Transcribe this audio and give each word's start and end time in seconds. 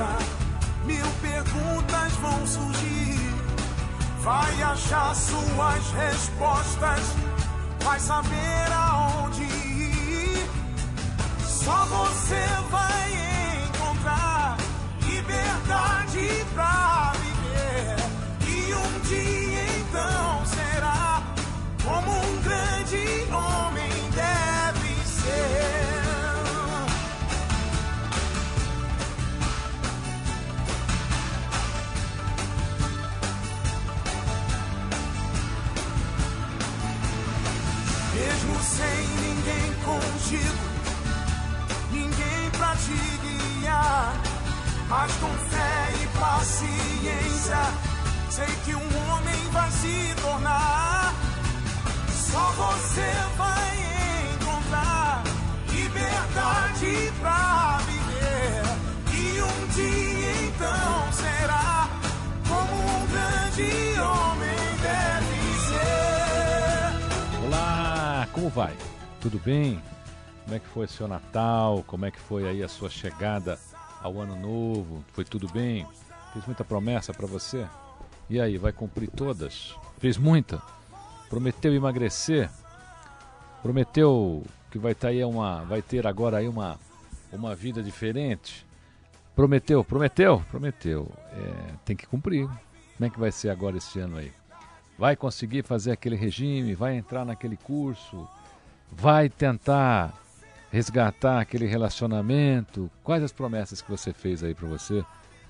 Começa, 0.00 0.18
mil 0.84 1.06
perguntas 1.20 2.12
vão 2.20 2.46
surgir. 2.46 3.20
Vai 4.22 4.62
achar 4.62 5.14
suas 5.14 5.90
respostas, 5.92 7.00
vai 7.82 8.00
saber 8.00 8.72
aonde 8.72 9.42
ir. 9.42 10.50
Só 11.46 11.84
você 11.86 12.46
vai 12.70 13.29
Mesmo 38.40 38.58
sem 38.62 39.06
ninguém 39.20 39.74
contigo, 39.84 40.64
ninguém 41.92 42.50
pra 42.56 42.74
te 42.74 42.94
guiar. 43.20 44.14
Mas 44.88 45.12
com 45.16 45.28
fé 45.28 45.92
e 46.02 46.06
paciência, 46.18 47.58
sei 48.30 48.46
que 48.64 48.74
um 48.74 49.10
homem 49.10 49.50
vai 49.52 49.70
se 49.72 50.14
tornar. 50.22 51.12
Só 52.14 52.52
você 52.52 53.12
vai 53.36 53.76
encontrar 54.32 55.22
liberdade 55.68 57.12
pra 57.20 57.78
viver. 57.86 58.62
E 59.12 59.42
um 59.42 59.66
dia 59.74 60.32
então 60.48 61.12
será 61.12 61.88
como 62.48 62.72
um 62.72 63.06
grande 63.06 63.89
vai? 68.50 68.76
Tudo 69.20 69.38
bem? 69.38 69.80
Como 70.44 70.56
é 70.56 70.58
que 70.58 70.66
foi 70.66 70.86
seu 70.88 71.06
Natal? 71.06 71.84
Como 71.86 72.04
é 72.04 72.10
que 72.10 72.18
foi 72.18 72.48
aí 72.48 72.62
a 72.62 72.68
sua 72.68 72.90
chegada 72.90 73.58
ao 74.02 74.20
ano 74.20 74.36
novo? 74.36 75.04
Foi 75.12 75.24
tudo 75.24 75.48
bem? 75.48 75.86
Fiz 76.32 76.44
muita 76.44 76.64
promessa 76.64 77.14
para 77.14 77.26
você? 77.26 77.66
E 78.28 78.40
aí, 78.40 78.58
vai 78.58 78.72
cumprir 78.72 79.08
todas? 79.08 79.74
Fez 79.98 80.16
muita? 80.16 80.60
Prometeu 81.28 81.74
emagrecer? 81.74 82.50
Prometeu 83.62 84.44
que 84.70 84.78
vai 84.78 84.94
ter 84.94 85.08
aí 85.08 85.24
uma, 85.24 85.62
vai 85.64 85.82
ter 85.82 86.06
agora 86.06 86.38
aí 86.38 86.48
uma 86.48 86.78
uma 87.32 87.54
vida 87.54 87.82
diferente? 87.82 88.66
Prometeu, 89.34 89.84
prometeu, 89.84 90.44
prometeu. 90.50 91.10
É, 91.32 91.74
tem 91.84 91.96
que 91.96 92.06
cumprir. 92.06 92.46
Como 92.46 93.06
é 93.06 93.10
que 93.10 93.18
vai 93.18 93.30
ser 93.30 93.50
agora 93.50 93.76
esse 93.76 93.98
ano 94.00 94.18
aí? 94.18 94.32
Vai 94.98 95.16
conseguir 95.16 95.62
fazer 95.62 95.92
aquele 95.92 96.16
regime? 96.16 96.74
Vai 96.74 96.96
entrar 96.96 97.24
naquele 97.24 97.56
curso? 97.56 98.28
Vai 98.92 99.28
tentar 99.28 100.12
resgatar 100.70 101.40
aquele 101.40 101.66
relacionamento? 101.66 102.90
Quais 103.02 103.22
as 103.22 103.32
promessas 103.32 103.80
que 103.80 103.90
você 103.90 104.12
fez 104.12 104.42
aí 104.42 104.54
para 104.54 104.68
você 104.68 105.04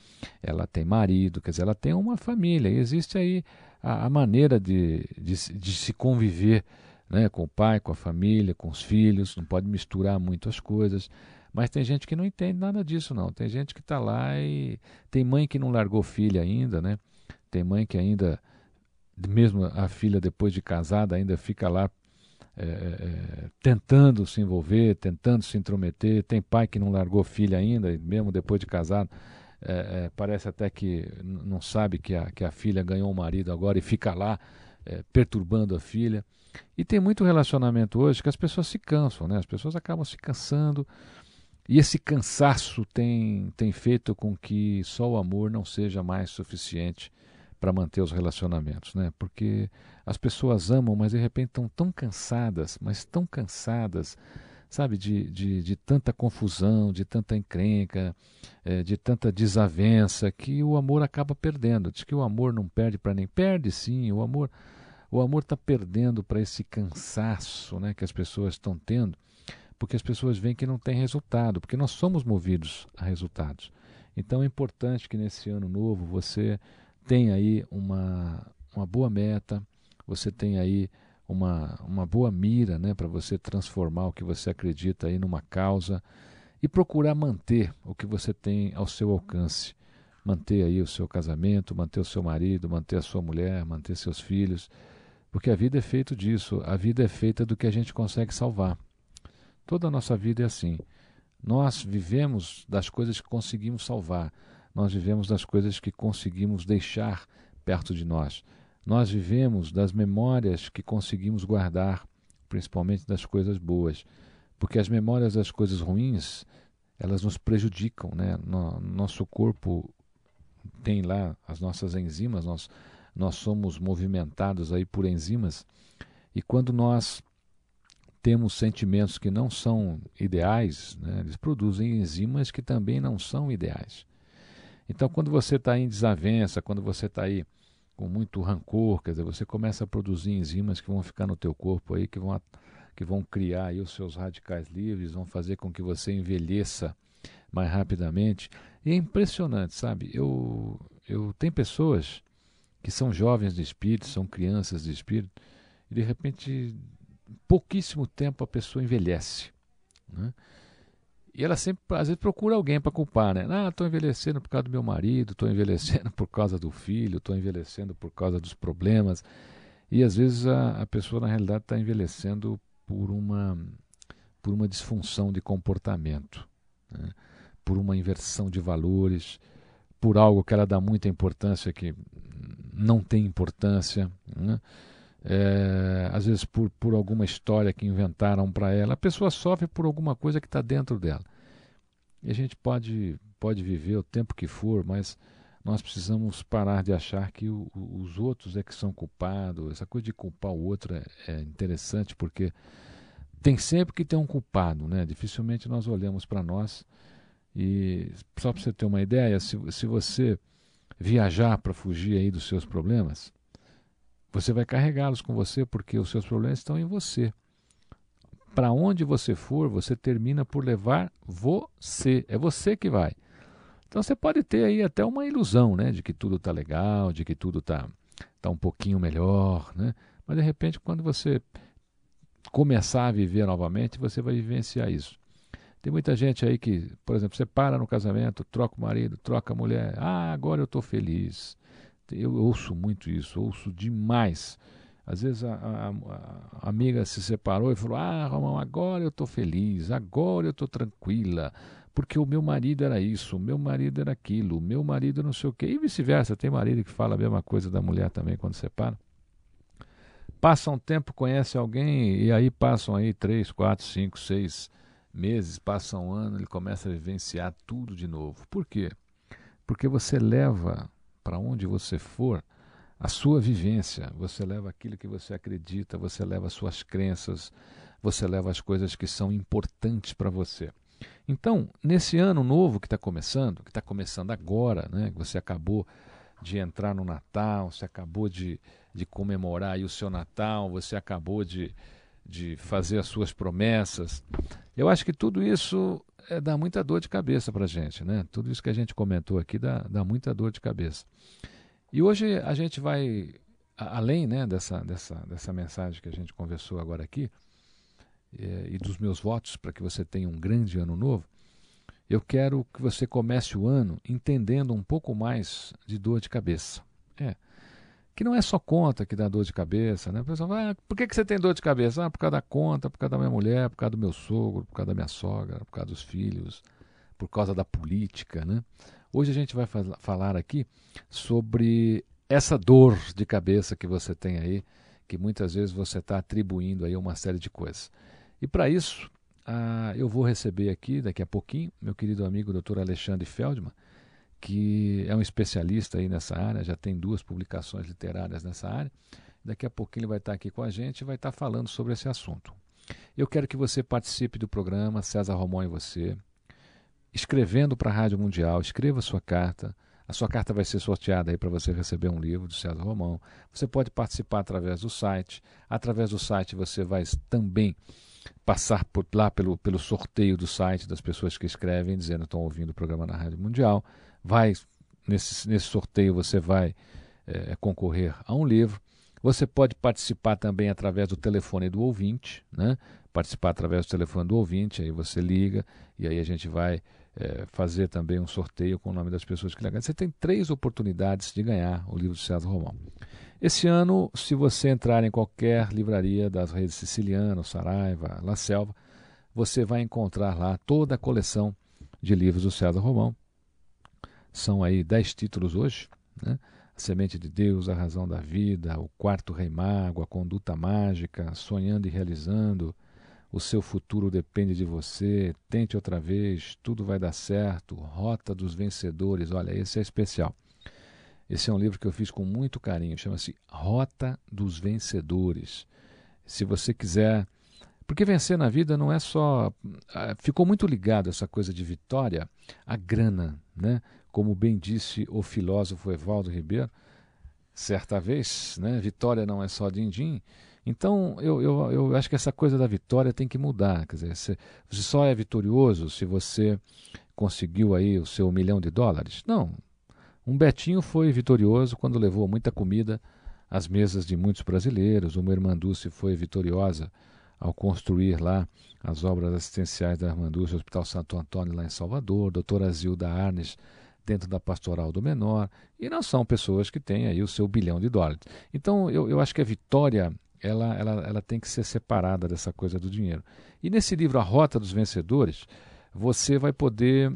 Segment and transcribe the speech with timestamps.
[0.42, 2.68] ela tem marido, quer dizer, ela tem uma família.
[2.68, 3.42] E existe aí
[3.82, 6.64] a, a maneira de, de, de, se conviver
[7.08, 10.60] né, com o pai, com a família, com os filhos, não pode misturar muito as
[10.60, 11.10] coisas.
[11.52, 13.32] Mas tem gente que não entende nada disso, não.
[13.32, 14.78] Tem gente que está lá e.
[15.10, 16.98] Tem mãe que não largou filha ainda, né?
[17.50, 18.38] Tem mãe que ainda,
[19.16, 21.90] mesmo a filha depois de casada, ainda fica lá
[22.60, 26.24] é, é, tentando se envolver, tentando se intrometer.
[26.24, 29.08] Tem pai que não largou filha ainda, mesmo depois de casado.
[29.62, 33.52] É, é parece até que não sabe que a, que a filha ganhou um marido
[33.52, 34.40] agora e fica lá
[34.84, 36.24] é, perturbando a filha.
[36.76, 39.38] E tem muito relacionamento hoje que as pessoas se cansam, né?
[39.38, 40.84] as pessoas acabam se cansando.
[41.68, 47.12] E esse cansaço tem, tem feito com que só o amor não seja mais suficiente
[47.60, 49.12] para manter os relacionamentos, né?
[49.18, 49.68] Porque
[50.08, 54.16] as pessoas amam, mas de repente estão tão cansadas, mas tão cansadas,
[54.70, 58.16] sabe, de, de, de tanta confusão, de tanta encrenca,
[58.64, 61.92] é, de tanta desavença, que o amor acaba perdendo.
[61.92, 64.10] Diz que o amor não perde para nem perde, sim.
[64.10, 64.50] O amor,
[65.10, 69.14] o amor está perdendo para esse cansaço, né, que as pessoas estão tendo,
[69.78, 73.70] porque as pessoas veem que não tem resultado, porque nós somos movidos a resultados.
[74.16, 76.58] Então é importante que nesse ano novo você
[77.06, 79.62] tem aí uma, uma boa meta,
[80.08, 80.90] você tem aí
[81.28, 86.02] uma, uma boa mira né, para você transformar o que você acredita aí numa causa
[86.62, 89.76] e procurar manter o que você tem ao seu alcance.
[90.24, 94.18] Manter aí o seu casamento, manter o seu marido, manter a sua mulher, manter seus
[94.18, 94.68] filhos,
[95.30, 98.34] porque a vida é feita disso, a vida é feita do que a gente consegue
[98.34, 98.76] salvar.
[99.66, 100.78] Toda a nossa vida é assim.
[101.42, 104.32] Nós vivemos das coisas que conseguimos salvar
[104.78, 107.26] nós vivemos das coisas que conseguimos deixar
[107.64, 108.44] perto de nós.
[108.88, 112.08] Nós vivemos das memórias que conseguimos guardar,
[112.48, 114.02] principalmente das coisas boas.
[114.58, 116.46] Porque as memórias das coisas ruins,
[116.98, 118.38] elas nos prejudicam, né?
[118.42, 119.92] No, nosso corpo
[120.82, 122.70] tem lá as nossas enzimas, nós,
[123.14, 125.66] nós somos movimentados aí por enzimas,
[126.34, 127.22] e quando nós
[128.22, 134.06] temos sentimentos que não são ideais, né, eles produzem enzimas que também não são ideais.
[134.88, 137.44] Então, quando você está em desavença, quando você está aí
[137.98, 141.52] com muito rancor, quer dizer, você começa a produzir enzimas que vão ficar no teu
[141.52, 142.40] corpo aí, que vão,
[142.94, 146.96] que vão criar aí os seus radicais livres, vão fazer com que você envelheça
[147.50, 148.48] mais rapidamente.
[148.86, 150.12] E é impressionante, sabe?
[150.14, 152.22] Eu, eu tenho pessoas
[152.84, 155.42] que são jovens de espírito, são crianças de espírito,
[155.90, 156.76] e de repente,
[157.48, 159.50] pouquíssimo tempo a pessoa envelhece.
[160.08, 160.32] Né?
[161.38, 163.46] E ela sempre, às vezes, procura alguém para culpar, né?
[163.48, 167.36] Ah, estou envelhecendo por causa do meu marido, estou envelhecendo por causa do filho, estou
[167.36, 169.22] envelhecendo por causa dos problemas.
[169.88, 173.56] E às vezes a, a pessoa, na realidade, está envelhecendo por uma,
[174.42, 176.44] por uma disfunção de comportamento,
[176.90, 177.10] né?
[177.64, 179.38] por uma inversão de valores,
[180.00, 181.94] por algo que ela dá muita importância que
[182.72, 184.10] não tem importância.
[184.34, 184.60] Né?
[185.24, 188.94] É, às vezes por, por alguma história que inventaram para ela.
[188.94, 191.24] A pessoa sofre por alguma coisa que está dentro dela.
[192.22, 195.16] E a gente pode, pode viver o tempo que for, mas
[195.64, 199.72] nós precisamos parar de achar que o, os outros é que são culpados.
[199.72, 202.52] Essa coisa de culpar o outro é, é interessante porque
[203.42, 205.04] tem sempre que ter um culpado, né?
[205.04, 206.84] Dificilmente nós olhamos para nós
[207.54, 210.38] e só para você ter uma ideia, se, se você
[210.98, 213.32] viajar para fugir aí dos seus problemas,
[214.32, 217.32] você vai carregá-los com você porque os seus problemas estão em você.
[218.54, 222.24] Para onde você for, você termina por levar você.
[222.28, 223.12] É você que vai.
[223.86, 227.24] Então você pode ter aí até uma ilusão, né, de que tudo está legal, de
[227.24, 227.88] que tudo está
[228.40, 229.94] tá um pouquinho melhor, né?
[230.26, 231.40] Mas de repente, quando você
[232.52, 235.18] começar a viver novamente, você vai vivenciar isso.
[235.80, 239.54] Tem muita gente aí que, por exemplo, você para no casamento, troca o marido, troca
[239.54, 239.94] a mulher.
[239.96, 241.56] Ah, agora eu estou feliz.
[242.10, 244.58] Eu ouço muito isso, ouço demais.
[245.06, 245.88] Às vezes a, a,
[246.60, 250.68] a amiga se separou e falou: Ah, Romão, agora eu estou feliz, agora eu estou
[250.68, 251.52] tranquila,
[251.94, 255.32] porque o meu marido era isso, o meu marido era aquilo, o meu marido não
[255.32, 255.66] sei o quê.
[255.66, 258.98] E vice-versa, tem marido que fala a mesma coisa da mulher também quando separa.
[260.40, 264.70] Passa um tempo, conhece alguém, e aí passam aí três, quatro, cinco, seis
[265.12, 268.46] meses, passa um ano, ele começa a vivenciar tudo de novo.
[268.48, 268.90] Por quê?
[269.66, 270.88] Porque você leva
[271.28, 272.42] para onde você for
[272.98, 277.52] a sua vivência, você leva aquilo que você acredita, você leva as suas crenças,
[278.02, 280.72] você leva as coisas que são importantes para você.
[281.28, 285.86] Então, nesse ano novo que está começando, que está começando agora, né, que você acabou
[286.40, 288.58] de entrar no Natal, você acabou de,
[288.94, 291.74] de comemorar o seu Natal, você acabou de,
[292.24, 294.24] de fazer as suas promessas.
[294.74, 298.24] Eu acho que tudo isso é, dá muita dor de cabeça para a gente, né?
[298.30, 301.04] Tudo isso que a gente comentou aqui dá, dá muita dor de cabeça.
[301.92, 303.34] E hoje a gente vai,
[303.76, 307.30] além né, dessa, dessa, dessa mensagem que a gente conversou agora aqui,
[308.38, 311.24] é, e dos meus votos para que você tenha um grande ano novo,
[312.10, 316.82] eu quero que você comece o ano entendendo um pouco mais de dor de cabeça.
[317.18, 317.34] É
[318.18, 320.22] que não é só conta que dá dor de cabeça, né?
[320.22, 322.04] O pessoal vai, ah, por que, que você tem dor de cabeça?
[322.04, 324.64] Ah, por causa da conta, por causa da minha mulher, por causa do meu sogro,
[324.64, 326.60] por causa da minha sogra, por causa dos filhos,
[327.16, 328.60] por causa da política, né?
[329.12, 329.68] Hoje a gente vai
[330.00, 330.66] falar aqui
[331.08, 334.64] sobre essa dor de cabeça que você tem aí,
[335.06, 337.88] que muitas vezes você está atribuindo aí uma série de coisas.
[338.42, 339.08] E para isso,
[339.46, 342.80] ah, eu vou receber aqui, daqui a pouquinho, meu querido amigo Dr.
[342.80, 343.70] Alexandre Feldman,
[344.40, 348.92] que é um especialista aí nessa área, já tem duas publicações literárias nessa área.
[349.44, 351.92] Daqui a pouquinho ele vai estar aqui com a gente e vai estar falando sobre
[351.92, 352.52] esse assunto.
[353.16, 356.16] Eu quero que você participe do programa César Romão e você,
[357.12, 359.74] escrevendo para a Rádio Mundial, escreva sua carta.
[360.06, 363.20] A sua carta vai ser sorteada aí para você receber um livro do César Romão.
[363.52, 365.42] Você pode participar através do site.
[365.68, 367.76] Através do site você vai também
[368.44, 372.40] passar por lá pelo, pelo sorteio do site das pessoas que escrevem dizendo que estão
[372.40, 373.84] ouvindo o programa na Rádio Mundial
[374.22, 374.52] vai
[375.06, 376.74] nesse, nesse sorteio você vai
[377.26, 378.80] é, concorrer a um livro.
[379.22, 382.76] Você pode participar também através do telefone do ouvinte, né?
[383.12, 385.66] Participar através do telefone do ouvinte, aí você liga
[385.98, 386.80] e aí a gente vai
[387.16, 389.82] é, fazer também um sorteio com o nome das pessoas que ligaram.
[389.82, 392.74] Você tem três oportunidades de ganhar o livro de César Romão.
[393.40, 398.74] Esse ano, se você entrar em qualquer livraria das redes Siciliano, Saraiva, La Selva,
[399.34, 401.54] você vai encontrar lá toda a coleção
[402.00, 403.14] de livros do César Romão.
[404.38, 405.88] São aí dez títulos hoje,
[406.22, 406.38] né?
[406.76, 411.34] A Semente de Deus, A Razão da Vida, O Quarto Rei Mago, A Conduta Mágica,
[411.34, 412.72] Sonhando e Realizando,
[413.32, 418.54] O Seu Futuro Depende de Você, Tente Outra Vez, Tudo Vai Dar Certo, Rota dos
[418.54, 420.32] Vencedores, olha, esse é especial.
[421.28, 425.66] Esse é um livro que eu fiz com muito carinho, chama-se Rota dos Vencedores.
[426.24, 427.26] Se você quiser.
[427.88, 429.52] Porque vencer na vida não é só.
[429.92, 432.28] Ah, ficou muito ligado essa coisa de vitória
[432.64, 433.82] à grana, né?
[434.10, 436.70] Como bem disse o filósofo Evaldo Ribeiro,
[437.54, 440.22] certa vez, né, vitória não é só din-din.
[440.64, 443.86] Então, eu, eu, eu acho que essa coisa da vitória tem que mudar.
[443.86, 444.36] Quer dizer, você,
[444.70, 446.60] só é vitorioso se você
[447.16, 449.24] conseguiu aí o seu milhão de dólares.
[449.26, 449.54] Não.
[450.26, 453.00] Um Betinho foi vitorioso quando levou muita comida
[453.50, 455.16] às mesas de muitos brasileiros.
[455.16, 456.92] Uma irmã Dulce foi vitoriosa
[457.40, 458.46] ao construir lá
[458.84, 462.30] as obras assistenciais da o Hospital Santo Antônio lá em Salvador.
[462.30, 463.56] Doutora Zilda Arnes
[464.08, 467.78] dentro da pastoral do menor, e não são pessoas que têm aí o seu bilhão
[467.78, 468.20] de dólares.
[468.54, 470.10] Então, eu, eu acho que a vitória
[470.40, 473.22] ela, ela, ela tem que ser separada dessa coisa do dinheiro.
[473.62, 475.46] E nesse livro, A Rota dos Vencedores,
[475.92, 477.14] você vai poder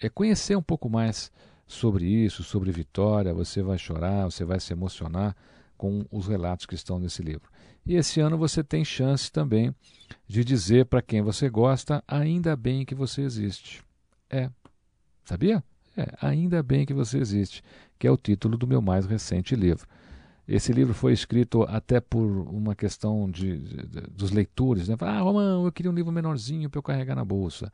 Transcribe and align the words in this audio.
é, 0.00 0.08
conhecer 0.08 0.56
um 0.56 0.62
pouco 0.62 0.88
mais 0.88 1.32
sobre 1.66 2.06
isso, 2.06 2.44
sobre 2.44 2.70
vitória, 2.70 3.34
você 3.34 3.60
vai 3.60 3.76
chorar, 3.76 4.24
você 4.24 4.44
vai 4.44 4.60
se 4.60 4.72
emocionar 4.72 5.36
com 5.76 6.06
os 6.10 6.28
relatos 6.28 6.66
que 6.66 6.74
estão 6.74 7.00
nesse 7.00 7.20
livro. 7.22 7.50
E 7.84 7.96
esse 7.96 8.20
ano 8.20 8.38
você 8.38 8.62
tem 8.62 8.84
chance 8.84 9.30
também 9.32 9.74
de 10.26 10.44
dizer 10.44 10.86
para 10.86 11.02
quem 11.02 11.20
você 11.20 11.48
gosta, 11.48 12.02
ainda 12.06 12.54
bem 12.54 12.84
que 12.84 12.94
você 12.94 13.22
existe. 13.22 13.82
É. 14.30 14.50
Sabia? 15.24 15.64
É, 15.98 16.14
Ainda 16.22 16.62
Bem 16.62 16.86
Que 16.86 16.94
Você 16.94 17.18
Existe, 17.18 17.60
que 17.98 18.06
é 18.06 18.10
o 18.10 18.16
título 18.16 18.56
do 18.56 18.68
meu 18.68 18.80
mais 18.80 19.04
recente 19.04 19.56
livro. 19.56 19.84
Esse 20.46 20.72
livro 20.72 20.94
foi 20.94 21.12
escrito 21.12 21.64
até 21.64 22.00
por 22.00 22.24
uma 22.24 22.74
questão 22.74 23.28
de, 23.28 23.58
de 23.58 24.00
dos 24.10 24.30
leitores. 24.30 24.88
Né? 24.88 24.96
Ah, 25.00 25.20
Romão, 25.20 25.64
eu 25.64 25.72
queria 25.72 25.90
um 25.90 25.94
livro 25.94 26.12
menorzinho 26.12 26.70
para 26.70 26.78
eu 26.78 26.82
carregar 26.82 27.16
na 27.16 27.24
bolsa. 27.24 27.72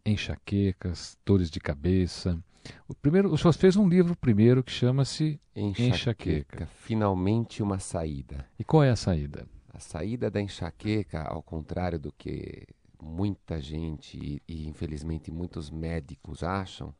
enxaquecas, 0.02 1.18
dores 1.26 1.50
de 1.50 1.60
cabeça? 1.60 2.42
O, 2.88 2.94
primeiro, 2.94 3.30
o 3.30 3.36
senhor 3.36 3.52
fez 3.52 3.76
um 3.76 3.86
livro 3.86 4.16
primeiro 4.16 4.64
que 4.64 4.72
chama-se 4.72 5.38
enxaqueca. 5.54 5.94
enxaqueca. 5.94 6.66
Finalmente 6.68 7.62
uma 7.62 7.78
saída. 7.78 8.46
E 8.58 8.64
qual 8.64 8.82
é 8.82 8.88
a 8.88 8.96
saída? 8.96 9.46
A 9.68 9.80
saída 9.80 10.30
da 10.30 10.40
enxaqueca, 10.40 11.22
ao 11.22 11.42
contrário 11.42 11.98
do 11.98 12.10
que 12.10 12.66
muita 12.98 13.60
gente 13.60 14.16
e, 14.16 14.42
e 14.48 14.66
infelizmente 14.66 15.30
muitos 15.30 15.68
médicos 15.68 16.42
acham, 16.42 16.94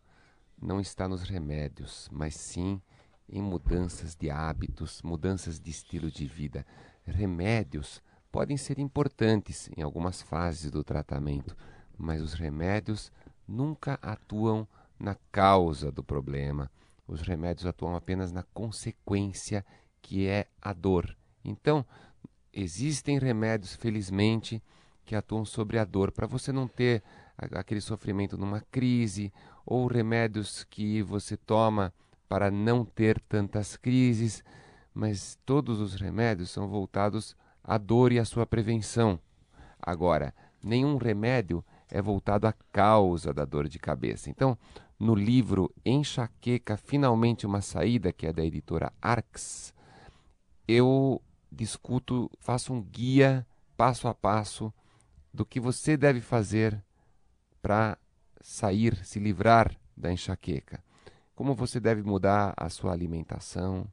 não 0.60 0.78
está 0.78 1.08
nos 1.08 1.22
remédios, 1.22 2.06
mas 2.12 2.34
sim 2.34 2.82
em 3.28 3.42
mudanças 3.42 4.14
de 4.14 4.30
hábitos, 4.30 5.02
mudanças 5.02 5.60
de 5.60 5.70
estilo 5.70 6.10
de 6.10 6.26
vida. 6.26 6.66
Remédios 7.04 8.02
podem 8.30 8.56
ser 8.56 8.78
importantes 8.78 9.70
em 9.76 9.82
algumas 9.82 10.22
fases 10.22 10.70
do 10.70 10.82
tratamento, 10.82 11.56
mas 11.96 12.22
os 12.22 12.34
remédios 12.34 13.12
nunca 13.46 13.98
atuam 14.02 14.66
na 14.98 15.14
causa 15.30 15.90
do 15.90 16.02
problema. 16.02 16.70
Os 17.06 17.20
remédios 17.22 17.66
atuam 17.66 17.96
apenas 17.96 18.32
na 18.32 18.42
consequência, 18.42 19.64
que 20.02 20.26
é 20.26 20.46
a 20.60 20.72
dor. 20.72 21.16
Então, 21.44 21.84
existem 22.52 23.18
remédios, 23.18 23.74
felizmente, 23.74 24.62
que 25.04 25.14
atuam 25.14 25.44
sobre 25.44 25.78
a 25.78 25.84
dor, 25.84 26.12
para 26.12 26.26
você 26.26 26.52
não 26.52 26.68
ter 26.68 27.02
aquele 27.36 27.80
sofrimento 27.80 28.36
numa 28.36 28.60
crise, 28.60 29.32
ou 29.64 29.86
remédios 29.86 30.64
que 30.64 31.02
você 31.02 31.36
toma 31.36 31.92
para 32.28 32.50
não 32.50 32.84
ter 32.84 33.20
tantas 33.20 33.76
crises, 33.76 34.44
mas 34.92 35.38
todos 35.46 35.80
os 35.80 35.94
remédios 35.94 36.50
são 36.50 36.68
voltados 36.68 37.34
à 37.64 37.78
dor 37.78 38.12
e 38.12 38.18
à 38.18 38.24
sua 38.24 38.46
prevenção. 38.46 39.18
Agora, 39.80 40.34
nenhum 40.62 40.96
remédio 40.96 41.64
é 41.88 42.02
voltado 42.02 42.46
à 42.46 42.52
causa 42.70 43.32
da 43.32 43.44
dor 43.44 43.68
de 43.68 43.78
cabeça. 43.78 44.28
Então, 44.28 44.58
no 44.98 45.14
livro 45.14 45.72
Enxaqueca, 45.84 46.76
finalmente 46.76 47.46
uma 47.46 47.60
saída, 47.60 48.12
que 48.12 48.26
é 48.26 48.32
da 48.32 48.44
editora 48.44 48.92
Arx, 49.00 49.72
eu 50.66 51.22
discuto, 51.50 52.30
faço 52.40 52.74
um 52.74 52.82
guia 52.82 53.46
passo 53.76 54.08
a 54.08 54.14
passo 54.14 54.74
do 55.32 55.46
que 55.46 55.60
você 55.60 55.96
deve 55.96 56.20
fazer 56.20 56.82
para 57.62 57.96
sair, 58.40 58.96
se 59.04 59.18
livrar 59.18 59.74
da 59.96 60.12
enxaqueca 60.12 60.82
como 61.38 61.54
você 61.54 61.78
deve 61.78 62.02
mudar 62.02 62.52
a 62.56 62.68
sua 62.68 62.92
alimentação, 62.92 63.86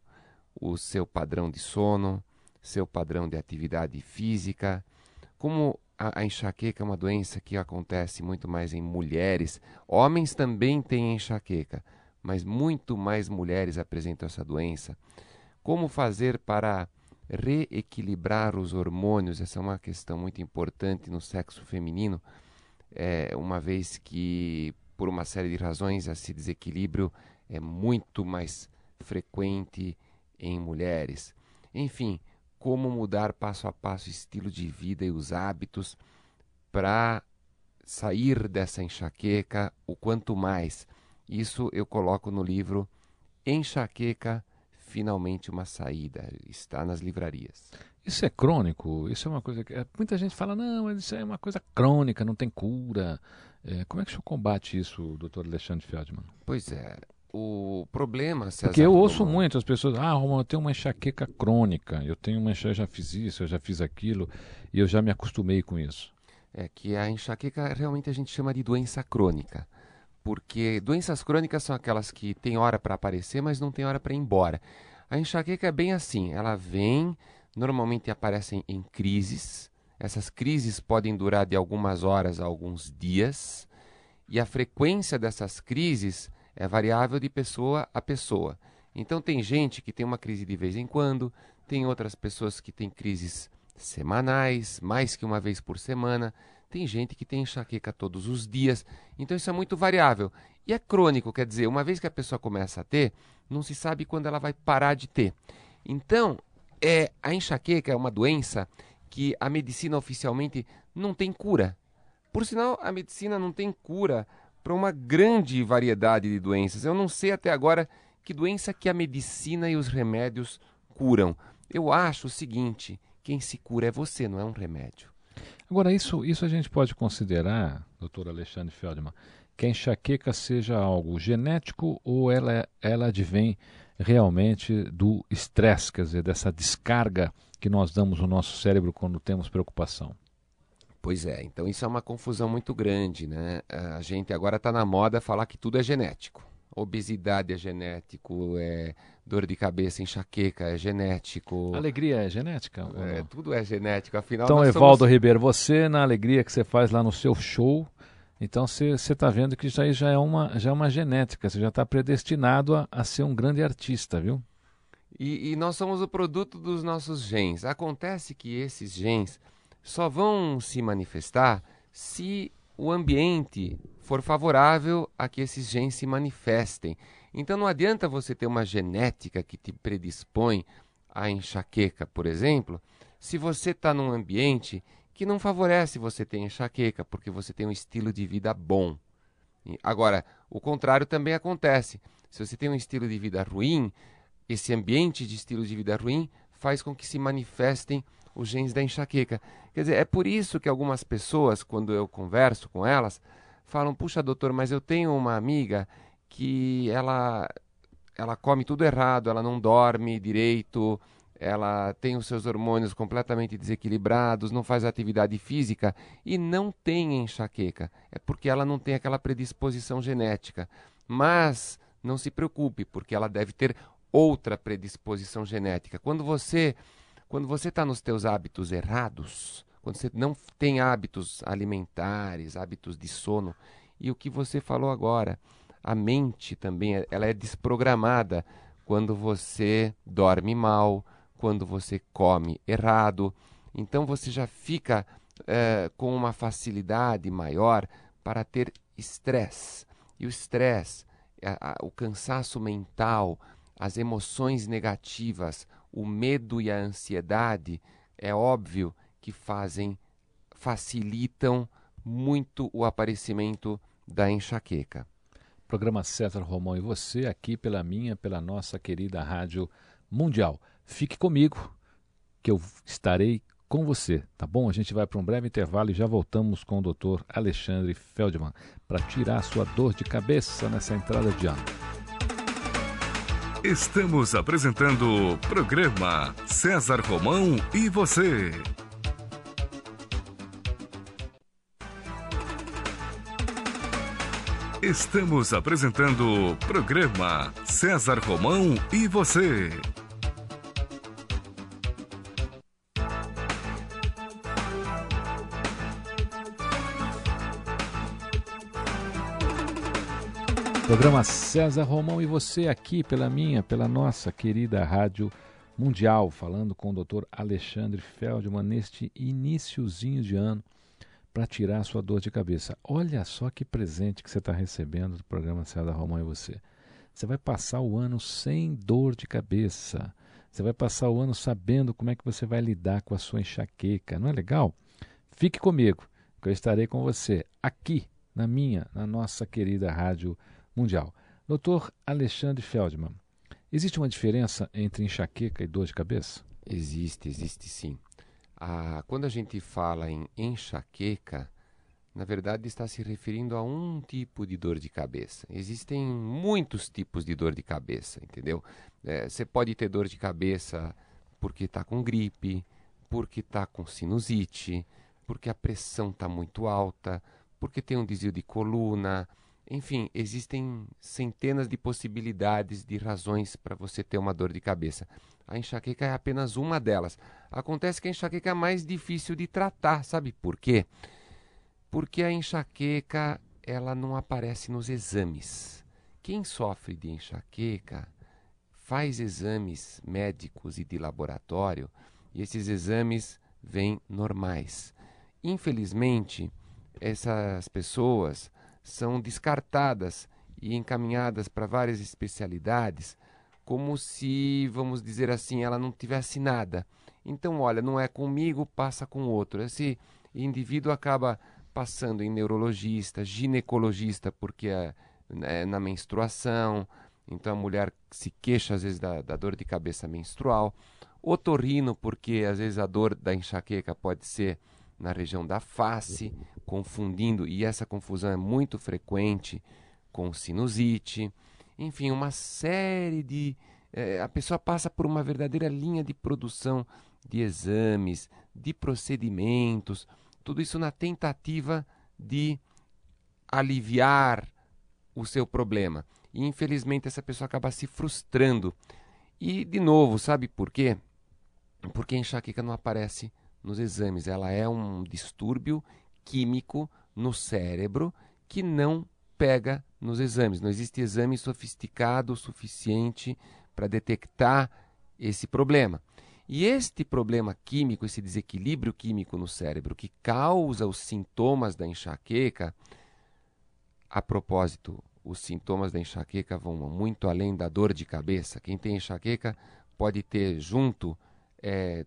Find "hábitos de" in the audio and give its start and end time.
232.56-233.08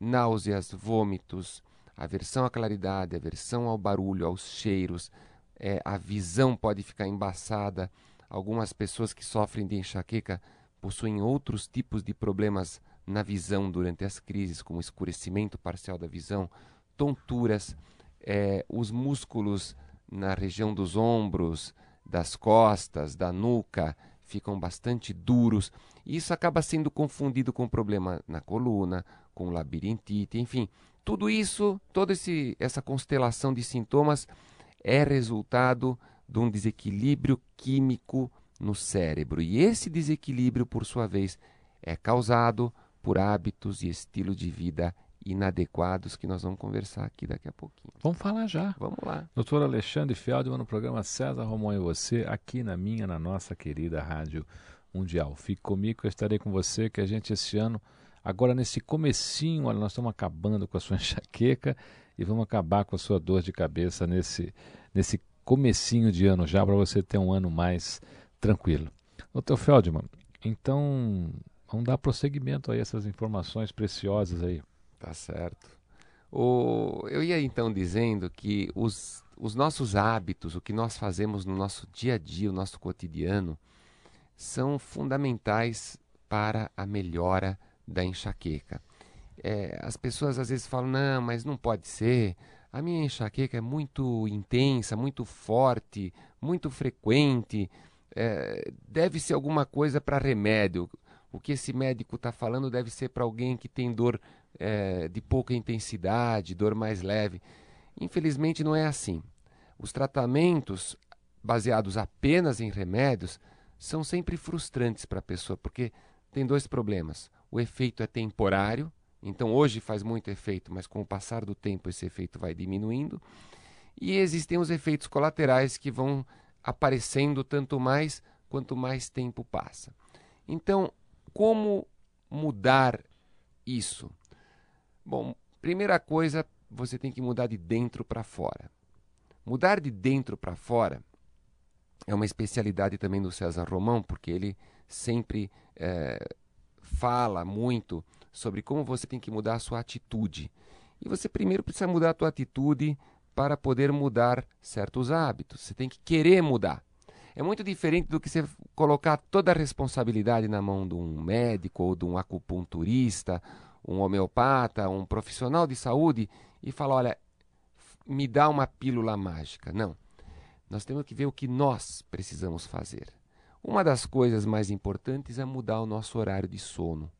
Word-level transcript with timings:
náuseas, 0.00 0.72
vômitos, 0.72 1.62
aversão 1.96 2.44
à 2.44 2.50
claridade, 2.50 3.16
aversão 3.16 3.66
ao 3.66 3.78
barulho, 3.78 4.26
aos 4.26 4.42
cheiros, 4.42 5.10
é, 5.58 5.80
a 5.84 5.96
visão 5.96 6.56
pode 6.56 6.82
ficar 6.82 7.06
embaçada. 7.06 7.90
Algumas 8.28 8.72
pessoas 8.72 9.12
que 9.12 9.24
sofrem 9.24 9.66
de 9.66 9.76
enxaqueca 9.76 10.40
possuem 10.80 11.22
outros 11.22 11.66
tipos 11.66 12.02
de 12.02 12.12
problemas 12.12 12.80
na 13.06 13.22
visão 13.22 13.70
durante 13.70 14.04
as 14.04 14.18
crises, 14.18 14.60
como 14.60 14.80
escurecimento 14.80 15.56
parcial 15.56 15.96
da 15.96 16.06
visão, 16.06 16.50
tonturas, 16.96 17.76
é, 18.20 18.64
os 18.68 18.90
músculos 18.90 19.76
na 20.10 20.34
região 20.34 20.74
dos 20.74 20.96
ombros, 20.96 21.74
das 22.04 22.36
costas, 22.36 23.14
da 23.14 23.32
nuca 23.32 23.96
ficam 24.26 24.58
bastante 24.58 25.12
duros. 25.12 25.72
E 26.04 26.16
isso 26.16 26.34
acaba 26.34 26.60
sendo 26.60 26.90
confundido 26.90 27.52
com 27.52 27.68
problema 27.68 28.20
na 28.26 28.40
coluna, 28.40 29.04
com 29.34 29.50
labirintite, 29.50 30.38
enfim. 30.38 30.68
Tudo 31.06 31.30
isso, 31.30 31.80
toda 31.92 32.12
essa 32.58 32.82
constelação 32.82 33.54
de 33.54 33.62
sintomas 33.62 34.26
é 34.82 35.04
resultado 35.04 35.96
de 36.28 36.40
um 36.40 36.50
desequilíbrio 36.50 37.40
químico 37.56 38.28
no 38.58 38.74
cérebro. 38.74 39.40
E 39.40 39.58
esse 39.58 39.88
desequilíbrio, 39.88 40.66
por 40.66 40.84
sua 40.84 41.06
vez, 41.06 41.38
é 41.80 41.94
causado 41.94 42.74
por 43.00 43.18
hábitos 43.20 43.84
e 43.84 43.88
estilo 43.88 44.34
de 44.34 44.50
vida 44.50 44.92
inadequados 45.24 46.16
que 46.16 46.26
nós 46.26 46.42
vamos 46.42 46.58
conversar 46.58 47.04
aqui 47.04 47.24
daqui 47.24 47.46
a 47.46 47.52
pouquinho. 47.52 47.94
Vamos 48.02 48.18
falar 48.18 48.48
já. 48.48 48.74
Vamos 48.76 48.98
lá. 49.00 49.28
Doutor 49.32 49.62
Alexandre 49.62 50.16
Feldman 50.16 50.58
no 50.58 50.66
programa 50.66 51.04
César 51.04 51.44
Romão 51.44 51.72
e 51.72 51.78
você, 51.78 52.26
aqui 52.28 52.64
na 52.64 52.76
minha, 52.76 53.06
na 53.06 53.18
nossa 53.18 53.54
querida 53.54 54.02
Rádio 54.02 54.44
Mundial. 54.92 55.36
Fique 55.36 55.62
comigo, 55.62 56.00
eu 56.02 56.08
estarei 56.08 56.40
com 56.40 56.50
você, 56.50 56.90
que 56.90 57.00
a 57.00 57.06
gente 57.06 57.32
esse 57.32 57.56
ano, 57.56 57.80
agora 58.28 58.54
nesse 58.54 58.80
comecinho, 58.80 59.66
olha, 59.66 59.78
nós 59.78 59.92
estamos 59.92 60.10
acabando 60.10 60.66
com 60.66 60.76
a 60.76 60.80
sua 60.80 60.96
enxaqueca 60.98 61.76
e 62.18 62.24
vamos 62.24 62.42
acabar 62.42 62.84
com 62.84 62.96
a 62.96 62.98
sua 62.98 63.20
dor 63.20 63.42
de 63.42 63.52
cabeça 63.52 64.06
nesse, 64.06 64.52
nesse 64.94 65.20
comecinho 65.44 66.10
de 66.10 66.26
ano 66.26 66.46
já, 66.46 66.64
para 66.64 66.74
você 66.74 67.02
ter 67.02 67.18
um 67.18 67.32
ano 67.32 67.50
mais 67.50 68.00
tranquilo. 68.40 68.90
Doutor 69.32 69.56
Feldman, 69.56 70.04
então 70.44 71.32
Vamos 71.68 71.84
dar 71.84 71.98
prosseguimento 71.98 72.70
a 72.70 72.76
essas 72.76 73.06
informações 73.06 73.72
preciosas 73.72 74.42
aí. 74.42 74.62
Tá 74.98 75.12
certo. 75.12 75.76
O, 76.30 77.06
eu 77.08 77.22
ia 77.22 77.40
então 77.40 77.72
dizendo 77.72 78.30
que 78.30 78.70
os, 78.74 79.24
os 79.36 79.54
nossos 79.54 79.96
hábitos, 79.96 80.54
o 80.54 80.60
que 80.60 80.72
nós 80.72 80.96
fazemos 80.96 81.44
no 81.44 81.56
nosso 81.56 81.88
dia 81.92 82.14
a 82.14 82.18
dia, 82.18 82.50
o 82.50 82.52
nosso 82.52 82.78
cotidiano, 82.78 83.58
são 84.36 84.78
fundamentais 84.78 85.98
para 86.28 86.70
a 86.76 86.86
melhora 86.86 87.58
da 87.86 88.04
enxaqueca. 88.04 88.80
É, 89.42 89.78
as 89.82 89.96
pessoas 89.96 90.38
às 90.38 90.48
vezes 90.48 90.66
falam: 90.66 90.88
não, 90.90 91.22
mas 91.22 91.44
não 91.44 91.56
pode 91.56 91.86
ser. 91.88 92.36
A 92.72 92.82
minha 92.82 93.04
enxaqueca 93.04 93.56
é 93.56 93.60
muito 93.60 94.26
intensa, 94.28 94.96
muito 94.96 95.24
forte, 95.24 96.12
muito 96.40 96.70
frequente. 96.70 97.70
É, 98.14 98.70
deve 98.88 99.20
ser 99.20 99.34
alguma 99.34 99.64
coisa 99.64 100.00
para 100.00 100.18
remédio 100.18 100.88
o 101.36 101.40
que 101.40 101.52
esse 101.52 101.72
médico 101.72 102.16
está 102.16 102.32
falando 102.32 102.70
deve 102.70 102.90
ser 102.90 103.10
para 103.10 103.22
alguém 103.22 103.58
que 103.58 103.68
tem 103.68 103.92
dor 103.92 104.18
é, 104.58 105.06
de 105.06 105.20
pouca 105.20 105.52
intensidade, 105.52 106.54
dor 106.54 106.74
mais 106.74 107.02
leve. 107.02 107.42
Infelizmente 108.00 108.64
não 108.64 108.74
é 108.74 108.86
assim. 108.86 109.22
Os 109.78 109.92
tratamentos 109.92 110.96
baseados 111.42 111.98
apenas 111.98 112.60
em 112.60 112.70
remédios 112.70 113.38
são 113.78 114.02
sempre 114.02 114.36
frustrantes 114.38 115.04
para 115.04 115.18
a 115.18 115.22
pessoa, 115.22 115.58
porque 115.58 115.92
tem 116.32 116.46
dois 116.46 116.66
problemas. 116.66 117.30
O 117.50 117.60
efeito 117.60 118.02
é 118.02 118.06
temporário, 118.06 118.92
então 119.22 119.52
hoje 119.52 119.80
faz 119.80 120.02
muito 120.02 120.30
efeito, 120.30 120.72
mas 120.72 120.86
com 120.86 121.00
o 121.00 121.06
passar 121.06 121.44
do 121.44 121.54
tempo 121.54 121.88
esse 121.88 122.06
efeito 122.06 122.38
vai 122.38 122.54
diminuindo. 122.54 123.20
E 124.00 124.16
existem 124.16 124.58
os 124.58 124.70
efeitos 124.70 125.06
colaterais 125.06 125.78
que 125.78 125.90
vão 125.90 126.24
aparecendo 126.62 127.42
tanto 127.42 127.80
mais 127.80 128.22
quanto 128.48 128.76
mais 128.76 129.08
tempo 129.08 129.44
passa. 129.44 129.94
Então, 130.46 130.92
como 131.32 131.86
mudar 132.30 133.02
isso? 133.64 134.10
Bom, 135.04 135.34
primeira 135.60 135.98
coisa, 135.98 136.44
você 136.70 136.98
tem 136.98 137.10
que 137.10 137.22
mudar 137.22 137.46
de 137.46 137.56
dentro 137.56 138.04
para 138.04 138.22
fora. 138.22 138.70
Mudar 139.44 139.80
de 139.80 139.90
dentro 139.90 140.36
para 140.36 140.56
fora 140.56 141.02
é 142.06 142.14
uma 142.14 142.24
especialidade 142.24 142.98
também 142.98 143.22
do 143.22 143.32
César 143.32 143.68
Romão, 143.68 144.02
porque 144.02 144.30
ele 144.30 144.56
sempre 144.88 145.50
é, 145.74 146.18
fala 146.86 147.44
muito 147.44 148.02
sobre 148.32 148.62
como 148.62 148.84
você 148.84 149.06
tem 149.06 149.20
que 149.20 149.30
mudar 149.30 149.54
a 149.54 149.58
sua 149.58 149.80
atitude. 149.80 150.50
E 151.04 151.08
você 151.08 151.28
primeiro 151.28 151.62
precisa 151.62 151.86
mudar 151.86 152.10
a 152.10 152.16
sua 152.18 152.28
atitude 152.28 152.96
para 153.34 153.56
poder 153.56 153.92
mudar 153.92 154.46
certos 154.62 155.10
hábitos. 155.10 155.60
Você 155.60 155.74
tem 155.74 155.88
que 155.88 155.98
querer 156.00 156.42
mudar. 156.42 156.82
É 157.34 157.42
muito 157.42 157.62
diferente 157.62 158.08
do 158.08 158.18
que 158.18 158.30
você 158.30 158.44
colocar 158.74 159.18
toda 159.18 159.52
a 159.52 159.54
responsabilidade 159.54 160.48
na 160.48 160.62
mão 160.62 160.88
de 160.88 160.94
um 160.94 161.20
médico 161.20 161.82
ou 161.82 161.94
de 161.94 162.06
um 162.06 162.16
acupunturista, 162.16 163.42
um 163.86 164.00
homeopata, 164.00 164.88
um 164.88 165.04
profissional 165.04 165.66
de 165.66 165.76
saúde 165.76 166.30
e 166.62 166.72
falar: 166.72 166.94
olha, 166.94 167.18
me 168.06 168.26
dá 168.26 168.48
uma 168.48 168.66
pílula 168.66 169.16
mágica. 169.18 169.70
Não. 169.72 169.94
Nós 170.68 170.84
temos 170.84 171.04
que 171.04 171.14
ver 171.14 171.26
o 171.26 171.32
que 171.32 171.46
nós 171.46 172.02
precisamos 172.10 172.66
fazer. 172.66 173.12
Uma 173.62 173.82
das 173.82 174.06
coisas 174.06 174.44
mais 174.44 174.70
importantes 174.70 175.38
é 175.38 175.44
mudar 175.44 175.80
o 175.80 175.86
nosso 175.86 176.18
horário 176.18 176.48
de 176.48 176.58
sono. 176.58 177.10